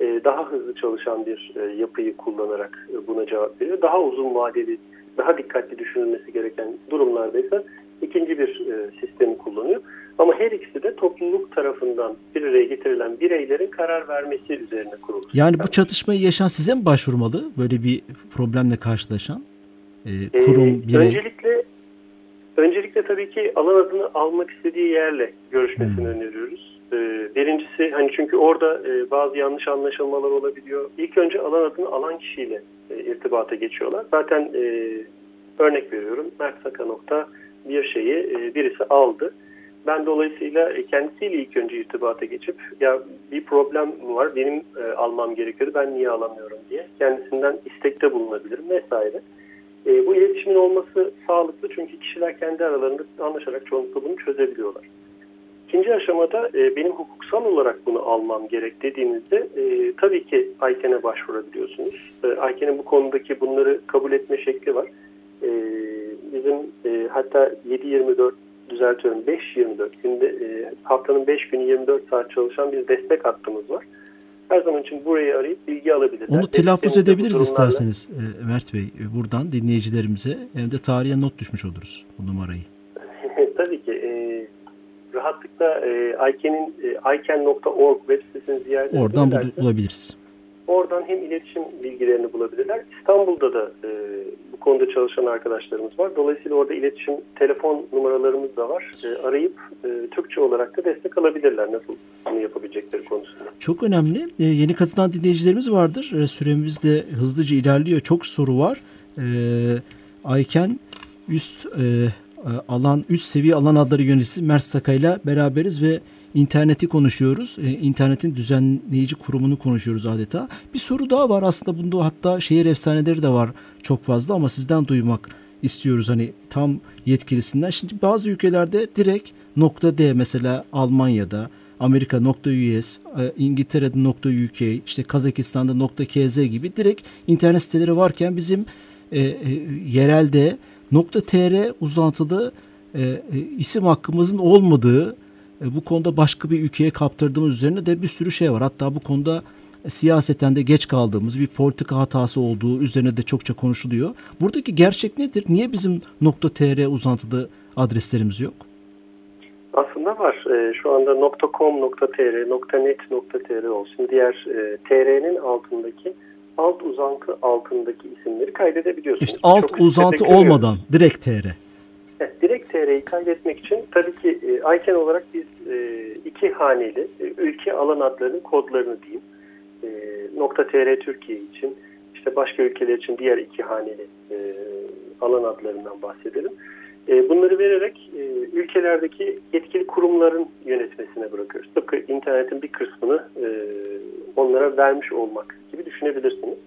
e, 0.00 0.20
daha 0.24 0.52
hızlı 0.52 0.74
çalışan 0.74 1.26
bir 1.26 1.52
e, 1.56 1.72
yapıyı 1.72 2.16
kullanarak 2.16 2.88
e, 2.92 3.06
buna 3.06 3.26
cevap 3.26 3.60
veriyor. 3.60 3.82
Daha 3.82 4.02
uzun 4.02 4.34
vadeli, 4.34 4.78
daha 5.16 5.38
dikkatli 5.38 5.78
düşünülmesi 5.78 6.32
gereken 6.32 6.68
durumlarda 6.90 7.38
ise 7.38 7.62
ikinci 8.02 8.38
bir 8.38 8.66
e, 8.70 8.90
sistemi 9.00 9.38
kullanıyor. 9.38 9.80
Ama 10.18 10.34
her 10.38 10.50
ikisi 10.50 10.82
de 10.82 10.96
topluluk 10.96 11.56
tarafından 11.56 12.16
bir 12.34 12.42
araya 12.42 12.64
getirilen 12.64 13.20
bireylerin 13.20 13.70
karar 13.70 14.08
vermesi 14.08 14.52
üzerine 14.52 14.96
kurulu. 15.02 15.22
Yani 15.34 15.58
bu 15.58 15.66
çatışmayı 15.70 16.20
yaşayan 16.20 16.46
size 16.46 16.74
mi 16.74 16.84
başvurmalı? 16.84 17.44
Böyle 17.58 17.82
bir 17.82 18.02
problemle 18.30 18.76
karşılaşan 18.76 19.42
e, 20.06 20.44
kurum, 20.44 20.68
ee, 20.68 20.88
birey? 20.88 21.06
Öncelikle 21.06 21.62
öncelikle 22.56 23.02
tabii 23.02 23.30
ki 23.30 23.52
alan 23.56 23.74
adını 23.74 24.10
almak 24.14 24.50
istediği 24.50 24.88
yerle 24.88 25.32
görüşmesini 25.50 25.96
hmm. 25.96 26.06
öneriyoruz. 26.06 26.78
Ee, 26.92 26.96
birincisi 27.36 27.90
hani 27.90 28.10
çünkü 28.16 28.36
orada 28.36 28.80
e, 28.88 29.10
bazı 29.10 29.38
yanlış 29.38 29.68
anlaşılmalar 29.68 30.30
olabiliyor. 30.30 30.90
İlk 30.98 31.18
önce 31.18 31.40
alan 31.40 31.70
adını 31.70 31.88
alan 31.88 32.18
kişiyle 32.18 32.62
e, 32.90 32.96
irtibata 32.96 33.54
geçiyorlar. 33.54 34.04
Zaten 34.10 34.50
e, 34.54 34.92
örnek 35.58 35.92
veriyorum 35.92 36.26
Mert 36.40 36.62
Saka 36.62 36.84
nokta 36.84 37.28
bir 37.68 37.88
şeyi 37.88 38.14
e, 38.14 38.54
birisi 38.54 38.84
aldı 38.84 39.34
ben 39.86 40.06
dolayısıyla 40.06 40.70
e, 40.70 40.86
kendisiyle 40.86 41.36
ilk 41.36 41.56
önce 41.56 41.76
irtibata 41.76 42.24
geçip 42.24 42.56
ya 42.80 42.98
bir 43.32 43.44
problem 43.44 43.92
var 44.02 44.36
benim 44.36 44.62
e, 44.80 44.92
almam 44.92 45.34
gerekiyordu 45.34 45.74
ben 45.74 45.94
niye 45.94 46.10
alamıyorum 46.10 46.58
diye 46.70 46.86
kendisinden 46.98 47.58
istekte 47.66 48.12
bulunabilirim 48.12 48.70
vesaire. 48.70 49.20
E, 49.86 50.06
bu 50.06 50.14
iletişimin 50.14 50.56
olması 50.56 51.10
sağlıklı 51.26 51.68
çünkü 51.74 51.98
kişiler 51.98 52.38
kendi 52.38 52.64
aralarında 52.64 53.02
anlaşarak 53.20 53.66
çoğunlukla 53.66 54.04
bunu 54.04 54.16
çözebiliyorlar. 54.16 54.84
İkinci 55.68 55.94
aşamada 55.94 56.48
e, 56.54 56.76
benim 56.76 56.92
hukuksal 56.92 57.44
olarak 57.44 57.86
bunu 57.86 58.02
almam 58.02 58.48
gerek 58.48 58.82
dediğimizde 58.82 59.48
e, 59.56 59.92
tabii 60.00 60.24
ki 60.24 60.48
Ayken'e 60.60 61.02
başvurabiliyorsunuz. 61.02 61.94
E, 62.24 62.26
Ayken'in 62.26 62.78
bu 62.78 62.84
konudaki 62.84 63.40
bunları 63.40 63.80
kabul 63.86 64.12
etme 64.12 64.38
şekli 64.38 64.74
var. 64.74 64.86
E, 65.42 65.48
bizim 66.32 66.56
e, 66.84 67.08
hatta 67.08 67.50
7-24 67.68 68.32
düzeltiyorum 68.70 69.20
5-24 69.56 69.88
günde 70.02 70.26
e, 70.26 70.74
haftanın 70.82 71.26
5 71.26 71.48
günü 71.48 71.62
24 71.62 72.08
saat 72.08 72.30
çalışan 72.30 72.72
bir 72.72 72.88
destek 72.88 73.24
hattımız 73.24 73.70
var. 73.70 73.84
Her 74.48 74.62
zaman 74.62 74.82
için 74.82 75.04
burayı 75.04 75.36
arayıp 75.36 75.68
bilgi 75.68 75.94
alabilirler. 75.94 76.38
Onu 76.38 76.50
telaffuz 76.50 76.96
edebiliriz 76.96 77.40
isterseniz 77.40 78.08
e, 78.10 78.46
Mert 78.46 78.74
Bey. 78.74 78.82
E, 78.82 79.18
buradan 79.18 79.52
dinleyicilerimize 79.52 80.38
hem 80.54 80.70
de 80.70 80.78
tarihe 80.78 81.20
not 81.20 81.38
düşmüş 81.38 81.64
oluruz 81.64 82.06
bu 82.18 82.26
numarayı. 82.26 82.62
Tabii 83.56 83.82
ki. 83.82 83.92
E, 83.92 84.10
rahatlıkla 85.14 85.86
e, 85.86 86.16
Ayken'in 86.16 86.74
e, 86.82 86.98
web 88.06 88.22
sitesini 88.26 88.60
ziyaret 88.64 88.94
Oradan 88.94 89.30
bulabiliriz. 89.56 90.16
Oradan 90.68 91.02
hem 91.06 91.18
iletişim 91.18 91.62
bilgilerini 91.82 92.32
bulabilirler. 92.32 92.80
İstanbul'da 93.00 93.52
da 93.52 93.70
e, 93.84 93.90
bu 94.52 94.56
konuda 94.56 94.90
çalışan 94.94 95.26
arkadaşlarımız 95.26 95.98
var. 95.98 96.10
Dolayısıyla 96.16 96.56
orada 96.56 96.74
iletişim 96.74 97.14
telefon 97.38 97.86
numaralarımız 97.92 98.56
da 98.56 98.68
var. 98.68 98.84
E, 99.04 99.26
arayıp 99.26 99.60
e, 99.84 99.88
Türkçe 100.10 100.40
olarak 100.40 100.76
da 100.76 100.84
destek 100.84 101.18
alabilirler 101.18 101.72
nasıl 101.72 101.94
bunu 102.30 102.40
yapabilecekleri 102.40 103.04
konusunda. 103.04 103.44
Çok 103.58 103.82
önemli. 103.82 104.18
E, 104.40 104.44
yeni 104.44 104.74
katılan 104.74 105.12
dinleyicilerimiz 105.12 105.72
vardır. 105.72 106.12
E, 106.22 106.26
süremiz 106.26 106.82
de 106.82 107.02
hızlıca 107.20 107.56
ilerliyor. 107.56 108.00
Çok 108.00 108.26
soru 108.26 108.58
var. 108.58 108.80
E, 109.18 109.24
Ayken 110.24 110.78
üst 111.28 111.66
e, 111.66 111.82
alan 112.68 113.04
üst 113.08 113.24
seviye 113.24 113.54
alan 113.54 113.74
adları 113.74 114.02
yöneticisi 114.02 114.42
Mert 114.42 114.62
Saka 114.62 114.92
ile 114.92 115.18
beraberiz 115.26 115.82
ve 115.82 116.00
interneti 116.38 116.86
konuşuyoruz. 116.86 117.56
E, 117.62 117.70
internetin 117.70 118.36
düzenleyici 118.36 119.14
kurumunu 119.14 119.58
konuşuyoruz 119.58 120.06
adeta. 120.06 120.48
Bir 120.74 120.78
soru 120.78 121.10
daha 121.10 121.28
var 121.28 121.42
aslında 121.42 121.78
bunda 121.78 122.04
hatta 122.04 122.40
şehir 122.40 122.66
efsaneleri 122.66 123.22
de 123.22 123.28
var 123.28 123.50
çok 123.82 124.04
fazla 124.04 124.34
ama 124.34 124.48
sizden 124.48 124.86
duymak 124.86 125.28
istiyoruz 125.62 126.08
hani 126.08 126.32
tam 126.50 126.80
yetkilisinden. 127.06 127.70
Şimdi 127.70 127.94
bazı 128.02 128.30
ülkelerde 128.30 128.86
direkt 128.96 129.30
nokta 129.56 129.98
D 129.98 130.12
mesela 130.12 130.64
Almanya'da 130.72 131.50
Amerika 131.80 132.20
nokta 132.20 132.50
US, 132.50 132.98
e, 132.98 133.32
İngiltere'de 133.38 134.04
nokta 134.04 134.28
UK, 134.28 134.60
işte 134.86 135.02
Kazakistan'da 135.02 135.74
nokta 135.74 136.04
KZ 136.04 136.42
gibi 136.42 136.76
direkt 136.76 137.02
internet 137.26 137.62
siteleri 137.62 137.96
varken 137.96 138.36
bizim 138.36 138.64
e, 139.12 139.20
e, 139.20 139.36
yerelde 139.86 140.58
nokta 140.92 141.20
TR 141.20 141.72
uzantılı 141.80 142.52
e, 142.94 143.02
e, 143.02 143.20
isim 143.58 143.84
hakkımızın 143.84 144.38
olmadığı 144.38 145.16
bu 145.60 145.84
konuda 145.84 146.16
başka 146.16 146.50
bir 146.50 146.62
ülkeye 146.62 146.90
kaptırdığımız 146.90 147.54
üzerine 147.54 147.86
de 147.86 148.02
bir 148.02 148.06
sürü 148.06 148.30
şey 148.30 148.52
var. 148.52 148.62
Hatta 148.62 148.94
bu 148.94 149.00
konuda 149.00 149.42
siyaseten 149.88 150.56
de 150.56 150.62
geç 150.62 150.88
kaldığımız 150.88 151.40
bir 151.40 151.46
politika 151.46 151.96
hatası 151.96 152.40
olduğu 152.40 152.82
üzerine 152.82 153.16
de 153.16 153.22
çokça 153.22 153.54
konuşuluyor. 153.54 154.10
Buradaki 154.40 154.74
gerçek 154.74 155.18
nedir? 155.18 155.44
Niye 155.48 155.72
bizim 155.72 156.00
.tr 156.54 156.92
uzantılı 156.92 157.48
adreslerimiz 157.76 158.40
yok? 158.40 158.54
Aslında 159.72 160.18
var. 160.18 160.34
E, 160.50 160.74
şu 160.74 160.92
anda 160.92 161.30
.com, 161.58 161.90
.tr, 161.90 162.84
.net, 162.84 162.98
.tr 163.48 163.64
olsun. 163.64 164.08
Diğer 164.10 164.46
e, 164.48 164.76
TR'nin 164.88 165.36
altındaki 165.36 166.12
alt 166.58 166.82
uzantı 166.82 167.36
altındaki 167.42 168.08
isimleri 168.20 168.52
kaydedebiliyorsunuz. 168.52 169.30
İşte 169.30 169.40
alt 169.42 169.68
Çok 169.68 169.80
uzantı 169.80 170.24
olmadan 170.24 170.76
direkt 170.92 171.24
TR. 171.24 171.67
Evet, 172.20 172.42
direkt 172.42 172.72
TR'yi 172.72 173.00
kaydetmek 173.00 173.58
için 173.58 173.86
tabii 173.90 174.14
ki 174.14 174.38
e, 174.42 174.76
ICANN 174.76 174.96
olarak 174.96 175.24
biz 175.34 175.72
e, 175.72 176.06
iki 176.24 176.50
haneli 176.50 177.08
e, 177.20 177.24
ülke 177.38 177.72
alan 177.72 178.00
adlarının 178.00 178.40
kodlarını 178.40 179.02
diyeyim. 179.02 179.22
E, 179.82 179.88
nokta 180.36 180.66
.tr 180.66 181.00
Türkiye 181.00 181.38
için 181.38 181.76
işte 182.14 182.36
başka 182.36 182.62
ülkeler 182.62 182.98
için 182.98 183.18
diğer 183.18 183.38
iki 183.38 183.62
haneli 183.62 184.06
e, 184.30 184.36
alan 185.20 185.44
adlarından 185.44 186.02
bahsedelim. 186.02 186.52
E, 187.08 187.28
bunları 187.28 187.58
vererek 187.58 188.10
e, 188.16 188.22
ülkelerdeki 188.52 189.38
yetkili 189.52 189.86
kurumların 189.86 190.46
yönetmesine 190.64 191.32
bırakıyoruz. 191.32 191.70
Tıpkı 191.74 191.96
internetin 191.96 192.62
bir 192.62 192.68
kısmını 192.68 193.24
e, 193.36 193.46
onlara 194.36 194.76
vermiş 194.76 195.12
olmak 195.12 195.58
gibi 195.72 195.86
düşünebilirsiniz. 195.86 196.58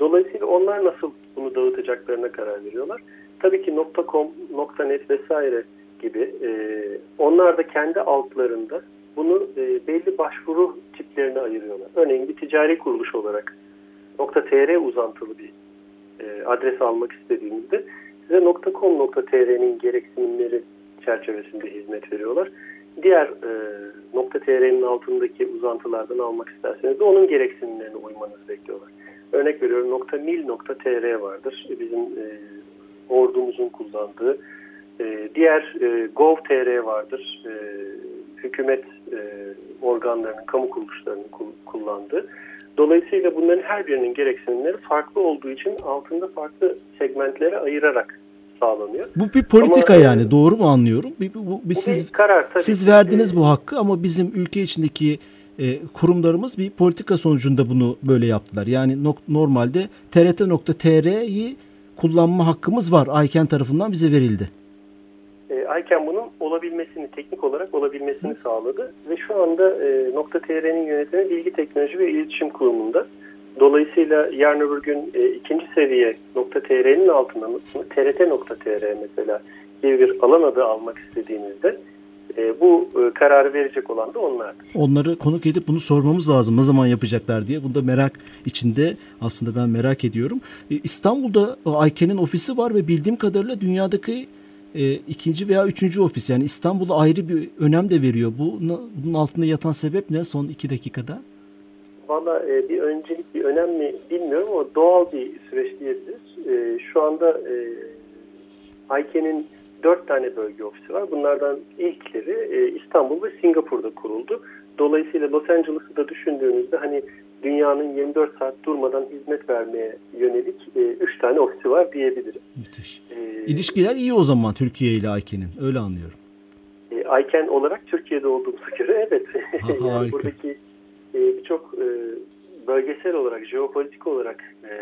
Dolayısıyla 0.00 0.46
onlar 0.46 0.84
nasıl 0.84 1.10
bunu 1.36 1.54
dağıtacaklarına 1.54 2.32
karar 2.32 2.64
veriyorlar. 2.64 3.00
Tabii 3.40 3.62
ki 3.62 3.74
.com, 4.08 4.28
.net 4.78 5.10
vesaire 5.10 5.62
gibi 6.02 6.34
onlar 7.18 7.56
da 7.58 7.62
kendi 7.62 8.00
altlarında 8.00 8.82
bunu 9.16 9.48
belli 9.88 10.18
başvuru 10.18 10.76
tiplerine 10.96 11.40
ayırıyorlar. 11.40 11.88
Örneğin 11.94 12.28
bir 12.28 12.36
ticari 12.36 12.78
kuruluş 12.78 13.14
olarak 13.14 13.56
.tr 14.18 14.86
uzantılı 14.86 15.34
bir 15.38 15.50
adres 16.46 16.82
almak 16.82 17.12
istediğinizde 17.12 17.84
size 18.28 18.40
.com.tr'nin 18.80 19.78
gereksinimleri 19.78 20.62
çerçevesinde 21.04 21.70
hizmet 21.70 22.12
veriyorlar. 22.12 22.50
Diğer 23.02 23.26
e, 23.26 24.38
.tr'nin 24.44 24.82
altındaki 24.82 25.46
uzantılardan 25.46 26.18
almak 26.18 26.48
isterseniz 26.48 27.00
de 27.00 27.04
onun 27.04 27.28
gereksinimlerine 27.28 27.96
uymanızı 27.96 28.48
bekliyorlar. 28.48 28.88
Örnek 29.32 29.62
veriyorum 29.62 30.00
.mil.tr 30.12 31.14
vardır. 31.14 31.66
Bizim 31.80 32.00
e, 32.00 32.24
ordumuzun 33.08 33.68
kullandığı. 33.68 34.38
E, 35.00 35.28
diğer 35.34 35.76
e, 35.80 36.06
gov.tr 36.16 36.78
vardır. 36.78 37.42
E, 37.46 37.52
hükümet 38.42 38.84
e, 39.12 39.18
organlarının, 39.82 40.46
kamu 40.46 40.70
kuruluşlarının 40.70 41.26
kullandığı. 41.66 42.26
Dolayısıyla 42.78 43.36
bunların 43.36 43.62
her 43.62 43.86
birinin 43.86 44.14
gereksinimleri 44.14 44.76
farklı 44.76 45.20
olduğu 45.20 45.50
için 45.50 45.76
altında 45.76 46.28
farklı 46.28 46.78
segmentlere 46.98 47.58
ayırarak 47.58 48.20
sağlanıyor. 48.60 49.04
Bu 49.16 49.24
bir 49.34 49.44
politika 49.44 49.94
ama, 49.94 50.02
yani 50.02 50.30
doğru 50.30 50.56
mu 50.56 50.68
anlıyorum? 50.68 51.12
Bir, 51.20 51.34
bu, 51.34 51.46
bu, 51.46 51.60
bir 51.64 51.74
bu 51.74 51.80
siz, 51.80 52.06
bir 52.06 52.12
karar 52.12 52.48
tabii. 52.52 52.62
Siz 52.62 52.88
verdiniz 52.88 53.36
bu 53.36 53.46
hakkı 53.46 53.78
ama 53.78 54.02
bizim 54.02 54.32
ülke 54.34 54.62
içindeki 54.62 55.18
e, 55.58 55.64
kurumlarımız 55.94 56.58
bir 56.58 56.70
politika 56.70 57.16
sonucunda 57.16 57.68
bunu 57.68 57.96
böyle 58.02 58.26
yaptılar. 58.26 58.66
Yani 58.66 59.04
nok, 59.04 59.18
normalde 59.28 59.88
trt.tr'yi 60.10 61.56
kullanma 62.00 62.46
hakkımız 62.46 62.92
var. 62.92 63.08
Ayken 63.10 63.46
tarafından 63.46 63.92
bize 63.92 64.12
verildi. 64.12 64.48
E, 65.50 65.66
Ayken 65.66 66.06
bunun 66.06 66.24
olabilmesini, 66.40 67.08
teknik 67.08 67.44
olarak 67.44 67.74
olabilmesini 67.74 68.34
sağladı. 68.34 68.92
Ve 69.10 69.16
şu 69.16 69.42
anda 69.42 69.70
e, 69.70 70.12
.tr'nin 70.46 70.86
yönetimi 70.86 71.30
Bilgi 71.30 71.52
Teknoloji 71.52 71.98
ve 71.98 72.10
İletişim 72.10 72.50
Kurumu'nda. 72.50 73.06
Dolayısıyla 73.60 74.28
yarın 74.32 74.60
öbür 74.60 74.82
gün 74.82 75.10
e, 75.14 75.28
ikinci 75.28 75.66
seviye 75.74 76.16
.tr'nin 76.68 77.08
altında 77.08 77.48
trt.tr 77.90 78.94
mesela 79.00 79.42
gibi 79.82 80.00
bir 80.00 80.16
alan 80.22 80.42
adı 80.42 80.64
almak 80.64 80.98
istediğinizde 80.98 81.76
e, 82.36 82.60
bu 82.60 82.88
e, 82.94 83.14
kararı 83.14 83.54
verecek 83.54 83.90
olan 83.90 84.14
da 84.14 84.18
onlardır. 84.18 84.66
Onları 84.74 85.16
konuk 85.16 85.46
edip 85.46 85.68
bunu 85.68 85.80
sormamız 85.80 86.30
lazım. 86.30 86.56
Ne 86.56 86.62
zaman 86.62 86.86
yapacaklar 86.86 87.46
diye. 87.48 87.62
Bunda 87.64 87.82
merak 87.82 88.12
içinde 88.46 88.96
aslında 89.20 89.60
ben 89.60 89.68
merak 89.68 90.04
ediyorum. 90.04 90.40
E, 90.70 90.74
İstanbul'da 90.84 91.56
Ayken'in 91.66 92.16
ofisi 92.16 92.56
var 92.56 92.74
ve 92.74 92.88
bildiğim 92.88 93.16
kadarıyla 93.16 93.60
dünyadaki 93.60 94.26
e, 94.74 94.92
ikinci 94.92 95.48
veya 95.48 95.66
üçüncü 95.66 96.00
ofis. 96.00 96.30
Yani 96.30 96.44
İstanbul'a 96.44 97.00
ayrı 97.00 97.28
bir 97.28 97.48
önem 97.60 97.90
de 97.90 98.02
veriyor. 98.02 98.32
Bu 98.38 98.58
bunun 99.04 99.14
altında 99.14 99.46
yatan 99.46 99.72
sebep 99.72 100.10
ne 100.10 100.24
son 100.24 100.46
iki 100.46 100.70
dakikada? 100.70 101.22
Valla 102.08 102.42
e, 102.48 102.68
bir 102.68 102.78
öncelik 102.78 103.34
bir 103.34 103.44
önem 103.44 103.78
mi 103.78 103.94
bilmiyorum 104.10 104.48
ama 104.52 104.64
doğal 104.74 105.12
bir 105.12 105.30
süreç 105.50 105.80
diyebiliriz. 105.80 106.48
E, 106.48 106.78
şu 106.92 107.02
anda 107.02 107.30
e, 107.30 107.54
Ayken'in 108.88 109.46
dört 109.82 110.08
tane 110.08 110.36
bölge 110.36 110.64
ofisi 110.64 110.92
var. 110.92 111.10
Bunlardan 111.10 111.58
ilkleri 111.78 112.56
e, 112.56 112.80
İstanbul 112.82 113.22
ve 113.22 113.30
Singapur'da 113.40 113.90
kuruldu. 113.90 114.42
Dolayısıyla 114.78 115.30
Los 115.32 115.50
Angeles'ı 115.50 115.96
da 115.96 116.08
düşündüğünüzde 116.08 116.76
hani 116.76 117.02
dünyanın 117.42 117.96
24 117.96 118.38
saat 118.38 118.54
durmadan 118.64 119.06
hizmet 119.12 119.48
vermeye 119.48 119.96
yönelik 120.18 120.56
3 120.76 121.14
e, 121.14 121.18
tane 121.20 121.40
ofisi 121.40 121.70
var 121.70 121.92
diyebilirim. 121.92 122.40
Müthiş. 122.56 123.02
Ee, 123.10 123.44
İlişkiler 123.46 123.96
iyi 123.96 124.14
o 124.14 124.22
zaman 124.22 124.54
Türkiye 124.54 124.92
ile 124.92 125.08
Ayken'in 125.08 125.50
öyle 125.66 125.78
anlıyorum. 125.78 126.18
E, 126.90 127.04
Ayken 127.04 127.46
olarak 127.46 127.86
Türkiye'de 127.86 128.26
olduğumuza 128.26 128.76
göre 128.78 129.08
evet. 129.10 129.26
Ha, 129.62 129.72
yani 129.88 130.12
buradaki 130.12 130.58
e, 131.14 131.18
birçok 131.38 131.74
e, 131.78 131.86
bölgesel 132.66 133.14
olarak, 133.14 133.46
jeopolitik 133.46 134.06
olarak 134.06 134.54
e, 134.64 134.72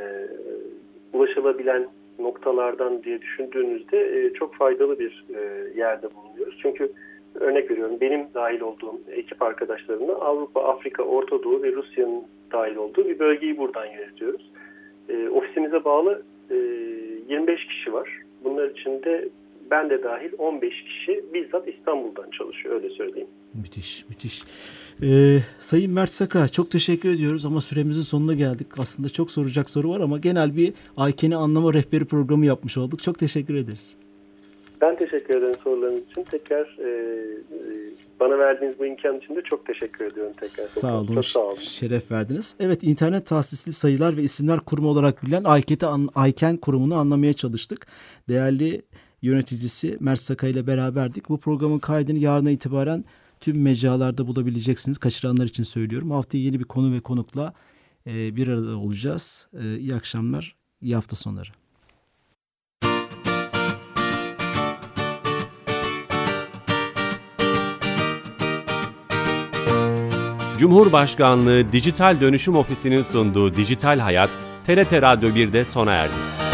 ulaşılabilen 1.13 1.89
noktalardan 2.19 3.03
diye 3.03 3.21
düşündüğünüzde 3.23 3.99
e, 3.99 4.33
çok 4.33 4.55
faydalı 4.55 4.99
bir 4.99 5.25
e, 5.35 5.41
yerde 5.79 6.09
bulunuyoruz. 6.15 6.59
Çünkü 6.63 6.93
örnek 7.35 7.71
veriyorum 7.71 7.97
benim 8.01 8.27
dahil 8.35 8.61
olduğum 8.61 9.01
ekip 9.11 9.43
arkadaşlarımla 9.43 10.15
Avrupa, 10.15 10.65
Afrika, 10.65 11.03
Orta 11.03 11.43
Doğu 11.43 11.63
ve 11.63 11.73
Rusya'nın 11.73 12.23
dahil 12.53 12.77
olduğu 12.77 13.09
bir 13.09 13.19
bölgeyi 13.19 13.59
buradan 13.59 13.87
yönetiyoruz. 13.87 14.51
E, 15.09 15.29
ofisimize 15.29 15.85
bağlı 15.85 16.23
e, 16.51 16.55
25 16.55 17.67
kişi 17.67 17.93
var. 17.93 18.23
Bunlar 18.45 18.71
içinde 18.71 19.29
ben 19.71 19.91
de 19.91 20.03
dahil 20.03 20.31
15 20.39 20.85
kişi 20.85 21.25
bizzat 21.35 21.69
İstanbul'dan 21.69 22.31
çalışıyor 22.31 22.75
öyle 22.75 22.91
söyleyeyim. 22.91 23.29
Müthiş, 23.55 24.05
müthiş. 24.09 24.43
Ee, 25.03 25.39
Sayın 25.59 25.93
Mert 25.93 26.11
Saka 26.11 26.49
çok 26.49 26.71
teşekkür 26.71 27.11
ediyoruz 27.11 27.47
ama 27.47 27.61
süremizin 27.61 28.03
sonuna 28.03 28.35
geldik. 28.35 28.67
Aslında 28.79 29.09
çok 29.09 29.31
soracak 29.31 29.71
soru 29.71 29.91
var 29.91 30.01
ama 30.01 30.19
genel 30.19 30.57
bir 30.57 30.73
Ayken'i 30.97 31.37
anlama 31.37 31.75
rehberi 31.75 32.05
programı 32.05 32.47
yapmış 32.47 32.79
olduk. 32.79 33.03
Çok 33.03 33.19
teşekkür 33.19 33.55
ederiz. 33.55 33.97
Ben 34.81 34.97
teşekkür 34.97 35.39
ederim 35.39 35.55
sorularınız 35.65 36.03
için. 36.11 36.23
Tekrar 36.23 36.79
e, 36.79 36.89
e, 36.89 37.59
bana 38.21 38.39
verdiğiniz 38.39 38.79
bu 38.79 38.87
imkan 38.87 39.19
için 39.19 39.37
de 39.37 39.43
çok 39.43 39.67
teşekkür 39.67 40.05
ediyorum 40.05 40.33
tekrar. 40.33 40.65
Sağ 40.65 41.01
olun. 41.01 41.15
Çok 41.15 41.25
sağ 41.25 41.41
olun. 41.41 41.57
Şeref 41.57 42.11
verdiniz. 42.11 42.57
Evet 42.61 42.83
internet 42.83 43.27
tahsisli 43.27 43.73
sayılar 43.73 44.17
ve 44.17 44.23
isimler 44.23 44.61
kurumu 44.61 44.89
olarak 44.89 45.23
bilinen 45.23 45.45
Ayken'i 45.45 46.09
Ayken 46.15 46.57
kurumunu 46.57 46.95
anlamaya 46.95 47.33
çalıştık. 47.33 47.87
Değerli 48.29 48.83
yöneticisi 49.23 49.97
Mert 50.01 50.21
Saka 50.21 50.47
ile 50.47 50.67
beraberdik. 50.67 51.29
Bu 51.29 51.39
programın 51.39 51.79
kaydını 51.79 52.19
yarına 52.19 52.51
itibaren 52.51 53.05
tüm 53.41 53.63
mecralarda 53.63 54.27
bulabileceksiniz. 54.27 54.99
Kaçıranlar 54.99 55.45
için 55.45 55.63
söylüyorum. 55.63 56.11
Haftaya 56.11 56.45
yeni 56.45 56.59
bir 56.59 56.65
konu 56.65 56.93
ve 56.93 57.01
konukla 57.01 57.53
e, 58.07 58.37
bir 58.37 58.49
arada 58.49 58.77
olacağız. 58.77 59.49
E, 59.63 59.79
iyi 59.79 59.95
akşamlar, 59.95 60.57
iyi 60.81 60.95
hafta 60.95 61.17
sonları. 61.17 61.51
Cumhurbaşkanlığı 70.59 71.73
Dijital 71.73 72.21
Dönüşüm 72.21 72.57
Ofisi'nin 72.57 73.03
sunduğu 73.03 73.55
Dijital 73.55 73.99
Hayat, 73.99 74.31
TRT 74.67 74.93
Radyo 74.93 75.29
1'de 75.29 75.65
sona 75.65 75.93
erdi. 75.93 76.46